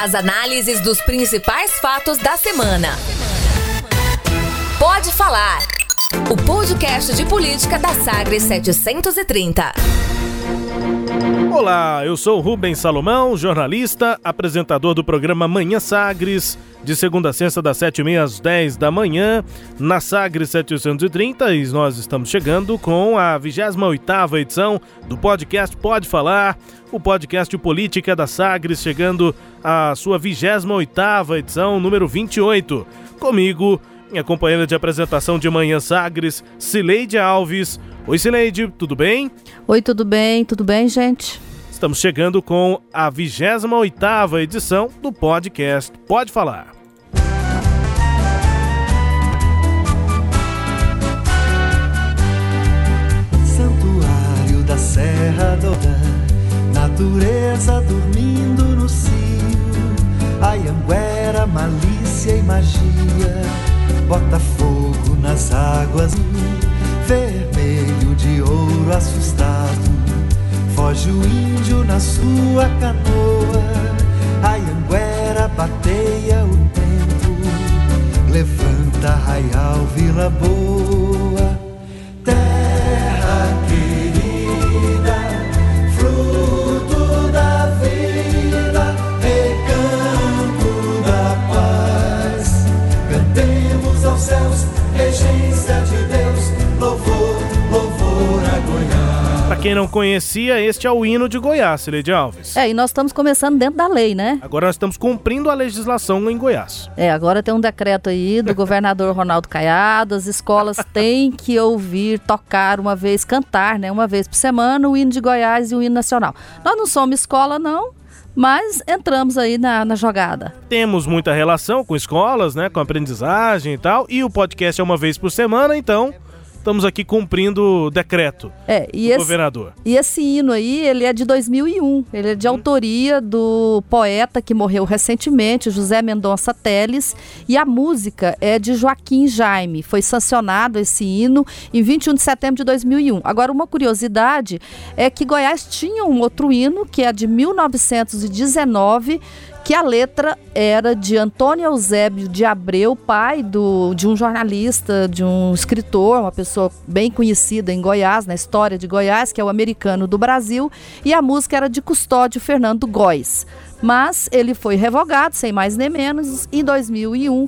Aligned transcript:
As 0.00 0.14
análises 0.14 0.80
dos 0.80 1.00
principais 1.00 1.72
fatos 1.80 2.18
da 2.18 2.36
semana. 2.36 2.96
Pode 4.78 5.10
falar. 5.10 5.58
O 6.30 6.36
podcast 6.36 7.12
de 7.16 7.24
política 7.24 7.80
da 7.80 7.92
Sagres 8.04 8.44
730. 8.44 9.72
Olá, 11.50 12.04
eu 12.04 12.16
sou 12.16 12.40
Rubens 12.40 12.78
Salomão, 12.78 13.36
jornalista, 13.36 14.18
apresentador 14.22 14.94
do 14.94 15.02
programa 15.02 15.48
Manhã 15.48 15.80
Sagres, 15.80 16.58
de 16.84 16.94
segunda 16.94 17.30
a 17.30 17.32
sexta, 17.32 17.60
das 17.62 17.78
7h30 17.78 18.22
às 18.22 18.38
10 18.38 18.76
da 18.76 18.90
manhã, 18.90 19.42
na 19.78 19.98
Sagres 19.98 20.50
730, 20.50 21.54
e 21.54 21.66
nós 21.68 21.98
estamos 21.98 22.28
chegando 22.28 22.78
com 22.78 23.18
a 23.18 23.40
28ª 23.40 24.38
edição 24.38 24.80
do 25.08 25.16
podcast 25.16 25.76
Pode 25.76 26.06
Falar, 26.06 26.56
o 26.92 27.00
podcast 27.00 27.56
política 27.58 28.14
da 28.14 28.26
Sagres, 28.26 28.80
chegando 28.80 29.34
à 29.64 29.94
sua 29.96 30.20
28ª 30.20 31.38
edição, 31.38 31.80
número 31.80 32.06
28. 32.06 32.86
Comigo, 33.18 33.80
minha 34.10 34.24
companheira 34.24 34.66
de 34.66 34.74
apresentação 34.74 35.38
de 35.38 35.50
Manhã 35.50 35.80
Sagres, 35.80 36.44
Cileide 36.58 37.18
Alves. 37.18 37.80
Oi, 38.08 38.18
Cileide, 38.18 38.68
tudo 38.68 38.96
bem? 38.96 39.30
Oi, 39.66 39.82
tudo 39.82 40.02
bem? 40.02 40.42
Tudo 40.42 40.64
bem, 40.64 40.88
gente? 40.88 41.38
Estamos 41.70 41.98
chegando 41.98 42.40
com 42.40 42.80
a 42.90 43.12
28ª 43.12 44.42
edição 44.42 44.88
do 45.02 45.12
podcast 45.12 45.92
Pode 46.06 46.32
Falar. 46.32 46.72
Santuário 53.44 54.62
da 54.66 54.78
Serra 54.78 55.56
do 55.56 56.72
natureza 56.72 57.82
dormindo 57.82 58.74
no 58.74 58.88
cio, 58.88 59.12
Anhanguera, 60.40 61.46
malícia 61.46 62.36
e 62.36 62.42
magia, 62.42 63.42
bota 64.08 64.40
fogo 64.40 65.14
nas 65.20 65.52
águas, 65.52 66.14
vermelho 67.08 68.14
de 68.16 68.42
ouro 68.42 68.92
assustado. 68.94 69.88
Foge 70.74 71.10
o 71.10 71.24
índio 71.24 71.82
na 71.84 71.98
sua 71.98 72.68
canoa, 72.78 73.64
a 74.42 74.56
Anguera 74.56 75.48
bateia 75.48 76.44
o 76.44 76.56
tempo, 76.74 78.30
levanta 78.30 79.14
Raial 79.26 79.86
Vila 79.96 80.28
Boa, 80.28 81.07
quem 99.68 99.74
não 99.74 99.86
conhecia, 99.86 100.58
este 100.62 100.86
é 100.86 100.90
o 100.90 101.04
hino 101.04 101.28
de 101.28 101.38
Goiás, 101.38 101.82
Cileide 101.82 102.10
Alves. 102.10 102.56
É, 102.56 102.70
e 102.70 102.72
nós 102.72 102.88
estamos 102.88 103.12
começando 103.12 103.58
dentro 103.58 103.76
da 103.76 103.86
lei, 103.86 104.14
né? 104.14 104.38
Agora 104.40 104.64
nós 104.64 104.76
estamos 104.76 104.96
cumprindo 104.96 105.50
a 105.50 105.54
legislação 105.54 106.30
em 106.30 106.38
Goiás. 106.38 106.90
É, 106.96 107.10
agora 107.10 107.42
tem 107.42 107.52
um 107.52 107.60
decreto 107.60 108.08
aí 108.08 108.40
do 108.40 108.54
governador 108.56 109.14
Ronaldo 109.14 109.46
Caiado, 109.46 110.14
as 110.14 110.24
escolas 110.24 110.78
têm 110.90 111.30
que 111.30 111.60
ouvir, 111.60 112.18
tocar 112.18 112.80
uma 112.80 112.96
vez, 112.96 113.26
cantar, 113.26 113.78
né, 113.78 113.92
uma 113.92 114.06
vez 114.06 114.26
por 114.26 114.36
semana 114.36 114.88
o 114.88 114.96
hino 114.96 115.10
de 115.10 115.20
Goiás 115.20 115.70
e 115.70 115.74
o 115.74 115.82
hino 115.82 115.94
nacional. 115.94 116.34
Nós 116.64 116.74
não 116.74 116.86
somos 116.86 117.20
escola, 117.20 117.58
não, 117.58 117.90
mas 118.34 118.82
entramos 118.88 119.36
aí 119.36 119.58
na, 119.58 119.84
na, 119.84 119.96
jogada. 119.96 120.54
Temos 120.70 121.06
muita 121.06 121.34
relação 121.34 121.84
com 121.84 121.94
escolas, 121.94 122.54
né, 122.54 122.70
com 122.70 122.80
aprendizagem 122.80 123.74
e 123.74 123.78
tal, 123.78 124.06
e 124.08 124.24
o 124.24 124.30
podcast 124.30 124.80
é 124.80 124.84
uma 124.84 124.96
vez 124.96 125.18
por 125.18 125.30
semana, 125.30 125.76
então 125.76 126.14
estamos 126.58 126.84
aqui 126.84 127.04
cumprindo 127.04 127.62
o 127.62 127.90
decreto 127.90 128.52
é, 128.66 128.88
e 128.92 129.06
do 129.06 129.10
esse, 129.10 129.18
governador. 129.18 129.72
E 129.84 129.96
esse 129.96 130.20
hino 130.20 130.52
aí, 130.52 130.86
ele 130.86 131.04
é 131.04 131.12
de 131.12 131.24
2001. 131.24 132.04
Ele 132.12 132.30
é 132.30 132.34
de 132.34 132.46
hum. 132.46 132.50
autoria 132.50 133.20
do 133.20 133.82
poeta 133.88 134.42
que 134.42 134.52
morreu 134.52 134.84
recentemente, 134.84 135.70
José 135.70 136.02
Mendonça 136.02 136.52
Teles, 136.52 137.16
e 137.48 137.56
a 137.56 137.64
música 137.64 138.36
é 138.40 138.58
de 138.58 138.74
Joaquim 138.74 139.26
Jaime. 139.26 139.82
Foi 139.82 140.02
sancionado 140.02 140.78
esse 140.78 141.04
hino 141.04 141.46
em 141.72 141.82
21 141.82 142.14
de 142.14 142.22
setembro 142.22 142.56
de 142.56 142.64
2001. 142.64 143.20
Agora, 143.24 143.50
uma 143.50 143.66
curiosidade 143.66 144.60
é 144.96 145.08
que 145.08 145.24
Goiás 145.24 145.66
tinha 145.70 146.04
um 146.04 146.20
outro 146.20 146.52
hino, 146.52 146.84
que 146.84 147.02
é 147.02 147.12
de 147.12 147.26
1919, 147.26 149.20
que 149.68 149.74
a 149.74 149.82
letra 149.82 150.38
era 150.54 150.96
de 150.96 151.18
Antônio 151.18 151.66
Eusébio 151.66 152.26
de 152.26 152.42
Abreu, 152.42 152.96
pai 152.96 153.42
do, 153.42 153.92
de 153.92 154.08
um 154.08 154.16
jornalista, 154.16 155.06
de 155.06 155.22
um 155.22 155.52
escritor, 155.52 156.22
uma 156.22 156.32
pessoa 156.32 156.72
bem 156.86 157.10
conhecida 157.10 157.70
em 157.70 157.82
Goiás, 157.82 158.24
na 158.24 158.34
história 158.34 158.78
de 158.78 158.86
Goiás, 158.86 159.30
que 159.30 159.42
é 159.42 159.44
o 159.44 159.48
americano 159.50 160.06
do 160.06 160.16
Brasil, 160.16 160.72
e 161.04 161.12
a 161.12 161.20
música 161.20 161.58
era 161.58 161.68
de 161.68 161.82
Custódio 161.82 162.40
Fernando 162.40 162.86
Góes. 162.86 163.46
Mas 163.82 164.26
ele 164.32 164.54
foi 164.54 164.74
revogado, 164.74 165.36
sem 165.36 165.52
mais 165.52 165.76
nem 165.76 165.90
menos, 165.90 166.48
em 166.50 166.64
2001 166.64 167.46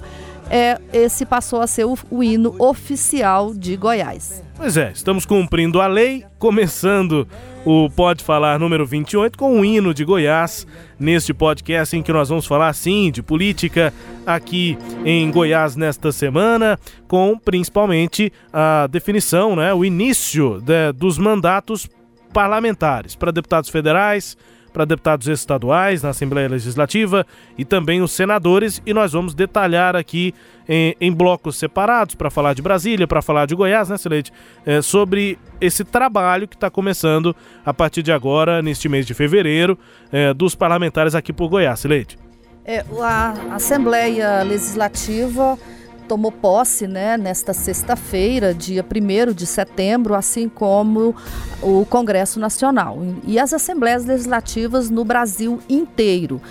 é, 0.50 0.78
esse 0.92 1.24
passou 1.24 1.62
a 1.62 1.66
ser 1.66 1.86
o, 1.86 1.96
o, 2.10 2.22
hino 2.22 2.54
oficial 2.58 3.54
de 3.54 3.76
Goiás. 3.76 4.42
Pois 4.60 4.76
é, 4.76 4.92
estamos 4.92 5.24
cumprindo 5.24 5.80
a 5.80 5.86
lei, 5.86 6.22
começando 6.38 7.26
o 7.64 7.88
Pode 7.88 8.22
Falar 8.22 8.58
número 8.58 8.84
28 8.84 9.38
com 9.38 9.58
o 9.58 9.64
hino 9.64 9.94
de 9.94 10.04
Goiás, 10.04 10.66
neste 10.98 11.32
podcast 11.32 11.96
em 11.96 12.02
que 12.02 12.12
nós 12.12 12.28
vamos 12.28 12.44
falar 12.44 12.70
sim 12.74 13.10
de 13.10 13.22
política 13.22 13.90
aqui 14.26 14.76
em 15.02 15.30
Goiás 15.30 15.76
nesta 15.76 16.12
semana, 16.12 16.78
com 17.08 17.38
principalmente 17.38 18.30
a 18.52 18.86
definição, 18.86 19.56
né, 19.56 19.72
o 19.72 19.82
início 19.82 20.60
de, 20.60 20.92
dos 20.92 21.16
mandatos 21.16 21.88
parlamentares. 22.30 23.16
Para 23.16 23.32
deputados 23.32 23.70
federais, 23.70 24.36
para 24.72 24.84
deputados 24.84 25.26
estaduais 25.26 26.02
na 26.02 26.10
Assembleia 26.10 26.48
Legislativa 26.48 27.26
e 27.58 27.64
também 27.64 28.02
os 28.02 28.12
senadores. 28.12 28.80
E 28.86 28.94
nós 28.94 29.12
vamos 29.12 29.34
detalhar 29.34 29.96
aqui 29.96 30.34
em, 30.68 30.94
em 31.00 31.12
blocos 31.12 31.56
separados 31.56 32.14
para 32.14 32.30
falar 32.30 32.54
de 32.54 32.62
Brasília, 32.62 33.06
para 33.06 33.20
falar 33.20 33.46
de 33.46 33.54
Goiás, 33.54 33.88
né, 33.88 33.98
Celeste? 33.98 34.32
É, 34.64 34.80
sobre 34.80 35.38
esse 35.60 35.84
trabalho 35.84 36.46
que 36.46 36.54
está 36.54 36.70
começando 36.70 37.34
a 37.64 37.74
partir 37.74 38.02
de 38.02 38.12
agora, 38.12 38.62
neste 38.62 38.88
mês 38.88 39.06
de 39.06 39.14
fevereiro, 39.14 39.78
é, 40.12 40.32
dos 40.32 40.54
parlamentares 40.54 41.14
aqui 41.14 41.32
por 41.32 41.48
Goiás, 41.48 41.80
Celeste. 41.80 42.18
É, 42.64 42.84
a 43.00 43.54
Assembleia 43.54 44.42
Legislativa 44.42 45.58
tomou 46.10 46.32
posse 46.32 46.88
né, 46.88 47.16
nesta 47.16 47.54
sexta-feira, 47.54 48.52
dia 48.52 48.84
1 48.84 49.32
de 49.32 49.46
setembro, 49.46 50.12
assim 50.16 50.48
como 50.48 51.14
o 51.62 51.86
Congresso 51.86 52.40
Nacional 52.40 52.98
e 53.24 53.38
as 53.38 53.54
Assembleias 53.54 54.04
Legislativas 54.04 54.90
no 54.90 55.04
Brasil 55.04 55.60
inteiro. 55.68 56.42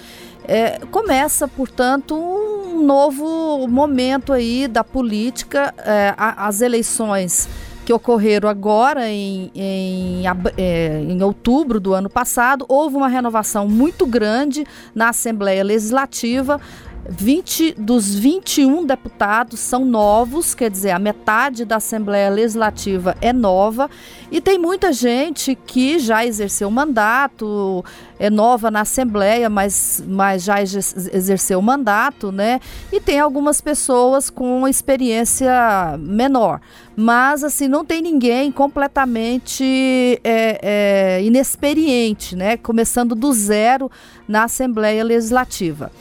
É, 0.47 0.79
começa, 0.89 1.45
portanto, 1.45 2.15
um 2.15 2.85
novo 2.85 3.67
momento 3.67 4.31
aí 4.31 4.65
da 4.65 4.81
política, 4.81 5.73
é, 5.79 6.13
as 6.17 6.61
eleições 6.61 7.49
que 7.89 7.93
ocorreram 7.93 8.47
agora 8.47 9.09
em, 9.09 9.51
em, 9.55 10.21
é, 10.55 11.01
em, 11.01 11.23
outubro 11.23 11.79
do 11.79 11.91
ano 11.93 12.07
passado, 12.07 12.63
houve 12.69 12.95
uma 12.95 13.07
renovação 13.07 13.67
muito 13.67 14.05
grande 14.05 14.63
na 14.93 15.09
Assembleia 15.09 15.63
Legislativa. 15.63 16.61
20 17.09 17.73
dos 17.77 18.13
21 18.13 18.85
deputados 18.85 19.59
são 19.59 19.83
novos, 19.83 20.53
quer 20.53 20.69
dizer, 20.69 20.91
a 20.91 20.99
metade 20.99 21.65
da 21.65 21.77
Assembleia 21.77 22.29
Legislativa 22.29 23.17
é 23.19 23.33
nova, 23.33 23.89
e 24.31 24.39
tem 24.39 24.59
muita 24.59 24.93
gente 24.93 25.55
que 25.55 25.97
já 25.97 26.25
exerceu 26.25 26.69
mandato, 26.69 27.83
é 28.19 28.29
nova 28.29 28.69
na 28.69 28.81
Assembleia, 28.81 29.49
mas, 29.49 30.03
mas 30.07 30.43
já 30.43 30.61
exerceu 30.61 31.61
mandato, 31.61 32.31
né? 32.31 32.59
E 32.91 32.99
tem 32.99 33.19
algumas 33.19 33.59
pessoas 33.59 34.29
com 34.29 34.67
experiência 34.67 35.97
menor. 35.97 36.61
Mas, 36.95 37.43
assim, 37.43 37.67
não 37.67 37.83
tem 37.83 38.01
ninguém 38.01 38.51
completamente 38.51 40.19
é, 40.23 40.59
é, 40.61 41.23
inexperiente, 41.23 42.35
né? 42.35 42.57
Começando 42.57 43.15
do 43.15 43.31
zero 43.33 43.89
na 44.27 44.43
Assembleia 44.43 45.03
Legislativa 45.03 45.91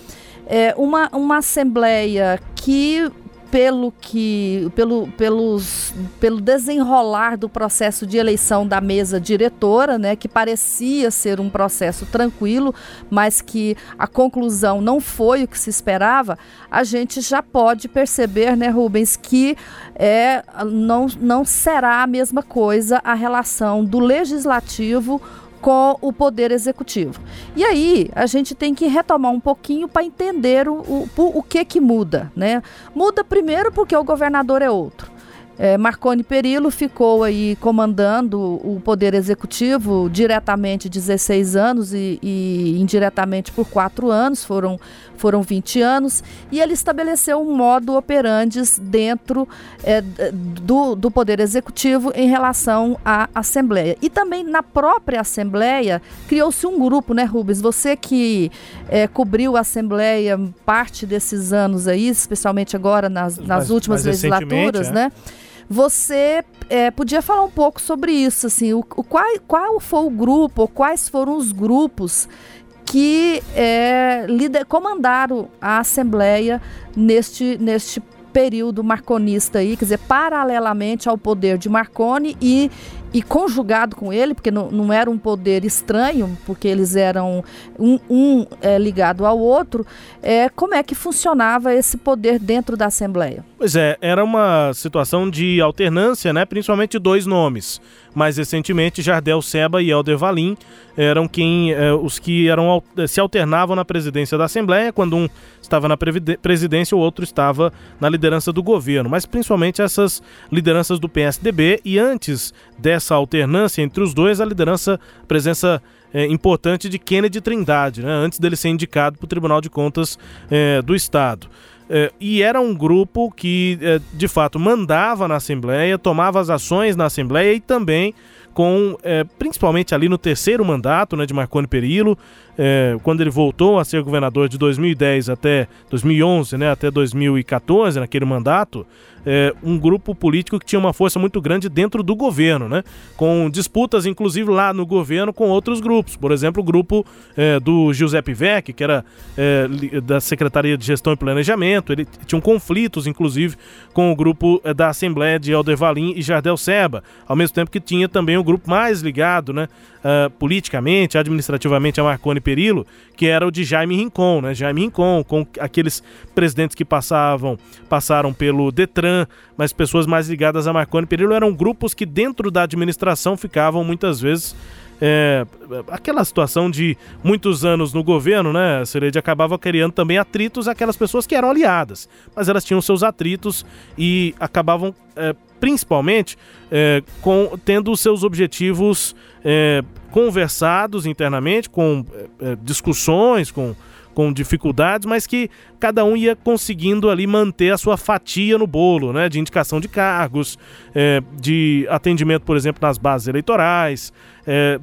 é, 0.49 0.75
uma, 0.77 1.09
uma 1.13 1.37
assembleia 1.39 2.41
que 2.57 3.13
pelo 3.51 3.93
que 3.93 4.71
pelo, 4.75 5.09
pelos, 5.13 5.95
pelo 6.21 6.41
desenrolar 6.41 7.37
do 7.37 7.49
processo 7.49 8.07
de 8.07 8.19
eleição 8.19 8.67
da 8.67 8.81
mesa 8.81 9.21
diretora, 9.21 9.99
né, 9.99 10.15
que 10.15 10.29
parecia 10.29 11.11
ser 11.11 11.41
um 11.41 11.49
processo 11.49 12.05
tranquilo, 12.07 12.75
mas 13.09 13.41
que 13.41 13.77
a 13.99 14.07
conclusão 14.07 14.81
não 14.81 15.01
foi 15.01 15.45
o 15.45 15.49
que 15.49 15.59
se 15.59 15.71
esperava, 15.71 16.39
a 16.71 16.85
gente 16.85 17.21
já 17.21 17.43
pode 17.43 17.89
perceber, 17.89 18.57
né, 18.57 18.69
Rubens, 18.69 19.17
que 19.17 19.57
é, 19.95 20.43
não, 20.67 21.07
não 21.19 21.45
será 21.45 22.03
a 22.03 22.07
mesma 22.07 22.43
coisa 22.43 23.01
a 23.03 23.15
relação 23.15 23.85
do 23.85 23.99
legislativo 23.99 25.21
com 25.61 25.97
o 26.01 26.13
poder 26.13 26.51
executivo. 26.51 27.21
E 27.57 27.65
aí 27.65 28.11
a 28.15 28.27
gente 28.27 28.55
tem 28.55 28.75
que 28.75 28.87
retomar 28.87 29.33
um 29.33 29.41
pouquinho 29.41 29.89
para 29.89 30.05
entender 30.05 30.69
o, 30.69 30.75
o, 30.77 31.09
o 31.17 31.43
que 31.43 31.65
que 31.65 31.81
muda, 31.81 32.33
né? 32.35 32.63
Muda 32.95 33.25
primeiro 33.25 33.73
porque 33.73 33.97
o 33.97 34.05
governador 34.05 34.63
é 34.63 34.71
outro. 34.71 35.18
É, 35.59 35.77
Marconi 35.77 36.23
Perillo 36.23 36.71
ficou 36.71 37.25
aí 37.25 37.57
comandando 37.57 38.39
o 38.41 38.81
Poder 38.85 39.13
Executivo 39.13 40.09
diretamente 40.09 40.89
16 40.89 41.57
anos 41.57 41.93
e, 41.93 42.19
e, 42.23 42.77
indiretamente 42.81 43.51
por 43.51 43.69
4 43.69 44.09
anos, 44.09 44.45
foram, 44.45 44.79
foram 45.17 45.43
20 45.43 45.83
anos, 45.83 46.23
e 46.53 46.61
ele 46.61 46.75
estabeleceu 46.75 47.41
um 47.41 47.57
modo 47.57 47.97
operandes 47.97 48.79
dentro 48.79 49.49
é, 49.83 50.01
do, 50.33 50.95
do 50.95 51.11
Poder 51.11 51.41
Executivo 51.41 52.13
em 52.15 52.29
relação 52.29 52.97
à 53.05 53.29
Assembleia. 53.35 53.97
E 54.01 54.09
também 54.09 54.45
na 54.45 54.63
própria 54.63 55.23
Assembleia 55.23 56.01
criou-se 56.29 56.65
um 56.69 56.79
grupo, 56.79 57.13
né, 57.13 57.25
Rubens? 57.25 57.61
Você 57.61 57.97
que 57.97 58.53
é, 58.89 59.09
cobriu 59.09 59.57
a 59.57 59.61
Assembleia 59.61 60.39
parte 60.65 61.05
desses 61.05 61.53
anos 61.53 61.89
aí, 61.89 62.09
especialmente 62.09 62.77
agora 62.77 63.09
nas, 63.09 63.37
nas 63.39 63.49
mais, 63.49 63.71
últimas 63.71 64.05
mais 64.05 64.23
legislaturas, 64.23 64.89
é. 64.89 64.93
né? 64.93 65.13
Você 65.69 66.43
é, 66.71 66.91
podia 66.91 67.21
falar 67.21 67.43
um 67.43 67.51
pouco 67.51 67.81
sobre 67.81 68.13
isso, 68.13 68.47
assim, 68.47 68.73
o, 68.73 68.79
o, 68.79 69.05
qual, 69.05 69.25
qual 69.47 69.81
foi 69.81 70.05
o 70.05 70.11
grupo, 70.11 70.63
ou 70.63 70.69
quais 70.69 71.09
foram 71.09 71.37
os 71.37 71.53
grupos 71.53 72.29
que 72.87 73.43
é, 73.55 74.25
lider, 74.27 74.65
comandaram 74.65 75.49
a 75.61 75.79
Assembleia 75.79 76.61
neste, 76.97 77.59
neste 77.59 78.01
período 78.33 78.83
marconista 78.83 79.59
aí, 79.59 79.77
quer 79.77 79.85
dizer, 79.85 79.99
paralelamente 79.99 81.09
ao 81.09 81.19
poder 81.19 81.59
de 81.59 81.69
Marconi 81.69 82.37
e 82.41 82.71
e 83.13 83.23
conjugado 83.23 83.97
com 83.97 84.13
ele, 84.13 84.35
porque 84.35 84.51
não, 84.51 84.71
não 84.71 84.93
era 84.93 85.11
um 85.11 85.19
poder 85.19 85.65
estranho, 85.65 86.37
porque 86.45 86.69
eles 86.69 86.95
eram 86.97 87.43
um, 87.79 87.99
um 88.09 88.47
é, 88.61 88.79
ligado 88.79 89.25
ao 89.25 89.39
outro, 89.39 89.87
é, 90.23 90.49
como 90.49 90.75
é 90.75 90.83
que 90.83 90.95
funcionava 90.95 91.75
esse 91.75 91.97
poder 91.97 92.39
dentro 92.39 92.77
da 92.77 92.87
Assembleia? 92.87 93.45
Pois 93.57 93.75
é, 93.75 93.97
era 94.01 94.23
uma 94.23 94.73
situação 94.75 95.29
de 95.29 95.61
alternância, 95.61 96.33
né? 96.33 96.45
principalmente 96.45 96.99
dois 96.99 97.27
nomes. 97.27 97.81
Mais 98.15 98.37
recentemente, 98.37 99.03
Jardel 99.03 99.41
Seba 99.43 99.83
e 99.83 99.91
Helder 99.91 100.17
Valim 100.17 100.57
eram 100.97 101.29
quem, 101.29 101.73
eh, 101.73 101.93
os 101.93 102.19
que 102.19 102.49
eram, 102.49 102.83
se 103.07 103.21
alternavam 103.21 103.77
na 103.77 103.85
presidência 103.85 104.37
da 104.37 104.47
Assembleia, 104.47 104.93
quando 104.93 105.17
um 105.17 105.29
estava 105.63 105.87
na 105.87 105.97
presidência, 105.97 106.97
o 106.97 107.01
outro 107.01 107.23
estava 107.23 107.73
na 108.01 108.09
liderança 108.09 108.53
do 108.53 108.63
governo. 108.63 109.09
Mas 109.09 109.27
principalmente 109.27 109.83
essas 109.83 110.23
lideranças 110.51 110.99
do 110.99 111.09
PSDB 111.09 111.81
e 111.85 111.99
antes 111.99 112.53
dessa 112.79 113.15
alternância 113.15 113.83
entre 113.83 114.03
os 114.03 114.15
dois, 114.15 114.41
a 114.41 114.45
liderança, 114.45 114.99
presença 115.27 115.83
é, 116.13 116.27
importante 116.27 116.89
de 116.89 116.99
Kennedy 116.99 117.41
Trindade, 117.41 118.03
né, 118.03 118.11
antes 118.11 118.39
dele 118.39 118.57
ser 118.57 118.71
indicado 118.71 119.19
para 119.19 119.25
o 119.27 119.29
Tribunal 119.29 119.61
de 119.61 119.69
Contas 119.69 120.19
é, 120.51 120.81
do 120.83 120.95
Estado. 120.95 121.49
É, 121.91 122.13
e 122.21 122.43
era 122.43 122.61
um 122.61 122.75
grupo 122.75 123.31
que, 123.31 123.79
é, 123.81 124.01
de 124.13 124.29
fato, 124.29 124.59
mandava 124.59 125.27
na 125.27 125.37
Assembleia, 125.37 125.99
tomava 125.99 126.41
as 126.41 126.51
ações 126.51 126.97
na 126.97 127.07
Assembleia 127.07 127.55
e 127.55 127.61
também 127.61 128.15
com, 128.53 128.99
é, 129.03 129.25
principalmente 129.39 129.95
ali 129.95 130.09
no 130.09 130.19
terceiro 130.19 130.65
mandato 130.65 131.17
né, 131.17 131.25
de 131.25 131.33
Marconi 131.33 131.67
Perillo, 131.67 132.19
quando 133.05 133.21
ele 133.21 133.31
voltou 133.31 133.79
a 133.79 133.85
ser 133.85 134.03
governador 134.03 134.49
de 134.49 134.59
2010 134.59 135.29
até 135.29 135.69
2011, 135.89 136.59
né, 136.59 136.69
até 136.69 136.91
2014, 136.91 138.01
naquele 138.01 138.25
mandato, 138.25 138.85
é, 139.31 139.55
um 139.63 139.79
grupo 139.79 140.15
político 140.15 140.59
que 140.59 140.65
tinha 140.65 140.79
uma 140.79 140.95
força 140.95 141.19
muito 141.19 141.39
grande 141.39 141.69
dentro 141.69 142.03
do 142.03 142.17
governo, 142.17 142.67
né, 142.67 142.83
com 143.15 143.51
disputas, 143.51 144.07
inclusive, 144.07 144.51
lá 144.51 144.73
no 144.73 144.87
governo 144.87 145.35
com 145.35 145.51
outros 145.51 145.81
grupos. 145.81 146.17
Por 146.17 146.33
exemplo, 146.33 146.63
o 146.63 146.65
grupo 146.65 147.05
é, 147.37 147.61
do 147.61 147.93
Giuseppe 147.93 148.33
Vecchi, 148.33 148.73
que 148.73 148.83
era 148.83 149.05
é, 149.37 150.01
da 150.01 150.19
Secretaria 150.19 150.79
de 150.79 150.87
Gestão 150.87 151.13
e 151.13 151.17
Planejamento, 151.17 151.93
ele 151.93 152.07
tinha 152.25 152.41
conflitos, 152.41 153.07
inclusive, 153.07 153.55
com 153.93 154.11
o 154.11 154.17
grupo 154.17 154.63
é, 154.65 154.73
da 154.73 154.89
Assembleia 154.89 155.39
de 155.39 155.53
Helder 155.53 155.77
Valim 155.77 156.15
e 156.17 156.23
Jardel 156.23 156.57
Seba, 156.57 157.05
ao 157.27 157.37
mesmo 157.37 157.55
tempo 157.55 157.71
que 157.71 157.81
tinha 157.81 158.09
também 158.09 158.39
o 158.39 158.43
grupo 158.43 158.71
mais 158.71 159.03
ligado, 159.03 159.53
né, 159.53 159.69
uh, 159.99 160.31
politicamente, 160.31 161.19
administrativamente 161.19 162.01
a 162.01 162.05
Marconi 162.05 162.41
Perillo, 162.41 162.87
que 163.17 163.27
era 163.27 163.47
o 163.47 163.51
de 163.51 163.65
Jaime 163.65 163.97
Rincon, 163.97 164.41
né? 164.41 164.55
Jaime 164.55 164.83
Rincon, 164.83 165.25
com 165.27 165.47
aqueles 165.61 166.03
presidentes 166.35 166.75
que 166.75 166.85
passavam, 166.85 167.59
passaram 167.89 168.33
pelo 168.33 168.71
Detran, 168.71 169.27
mas 169.57 169.73
pessoas 169.73 170.07
mais 170.07 170.29
ligadas 170.29 170.67
a 170.67 170.73
Marconi 170.73 171.07
Perillo 171.07 171.33
eram 171.33 171.53
grupos 171.53 171.95
que 171.95 172.07
dentro 172.07 172.51
da 172.51 172.63
administração 172.63 173.37
ficavam 173.37 173.85
muitas 173.85 174.21
vezes 174.21 174.55
é, 175.01 175.47
aquela 175.89 176.25
situação 176.25 176.71
de 176.71 176.97
muitos 177.23 177.65
anos 177.65 177.93
no 177.93 178.03
governo, 178.03 178.53
né, 178.53 178.85
Serede 178.85 179.19
acabava 179.19 179.59
criando 179.59 179.93
também 179.93 180.19
atritos 180.19 180.67
aquelas 180.67 180.97
pessoas 180.97 181.27
que 181.27 181.35
eram 181.35 181.51
aliadas, 181.51 182.09
mas 182.35 182.49
elas 182.49 182.65
tinham 182.65 182.81
seus 182.81 183.03
atritos 183.03 183.65
e 183.97 184.35
acabavam 184.41 184.95
é, 185.15 185.35
principalmente 185.61 186.37
é, 186.71 187.03
com, 187.21 187.59
tendo 187.65 187.97
seus 187.97 188.23
objetivos 188.23 189.15
é, 189.45 189.83
conversados 190.11 191.07
internamente, 191.07 191.69
com 191.69 192.05
é, 192.41 192.53
é, 192.53 192.57
discussões, 192.63 193.51
com, 193.51 193.75
com 194.19 194.33
dificuldades, 194.33 195.07
mas 195.07 195.29
que 195.29 195.49
cada 195.79 196.05
um 196.05 196.17
ia 196.17 196.35
conseguindo 196.35 197.09
ali 197.09 197.25
manter 197.25 197.73
a 197.73 197.79
sua 197.79 197.97
fatia 197.97 198.59
no 198.59 198.67
bolo, 198.67 199.13
né? 199.13 199.29
De 199.29 199.39
indicação 199.39 199.79
de 199.79 199.87
cargos, 199.87 200.59
é, 200.93 201.23
de 201.41 201.87
atendimento, 201.89 202.43
por 202.43 202.57
exemplo, 202.57 202.81
nas 202.83 202.99
bases 202.99 203.29
eleitorais, 203.29 204.13
é, 204.45 204.81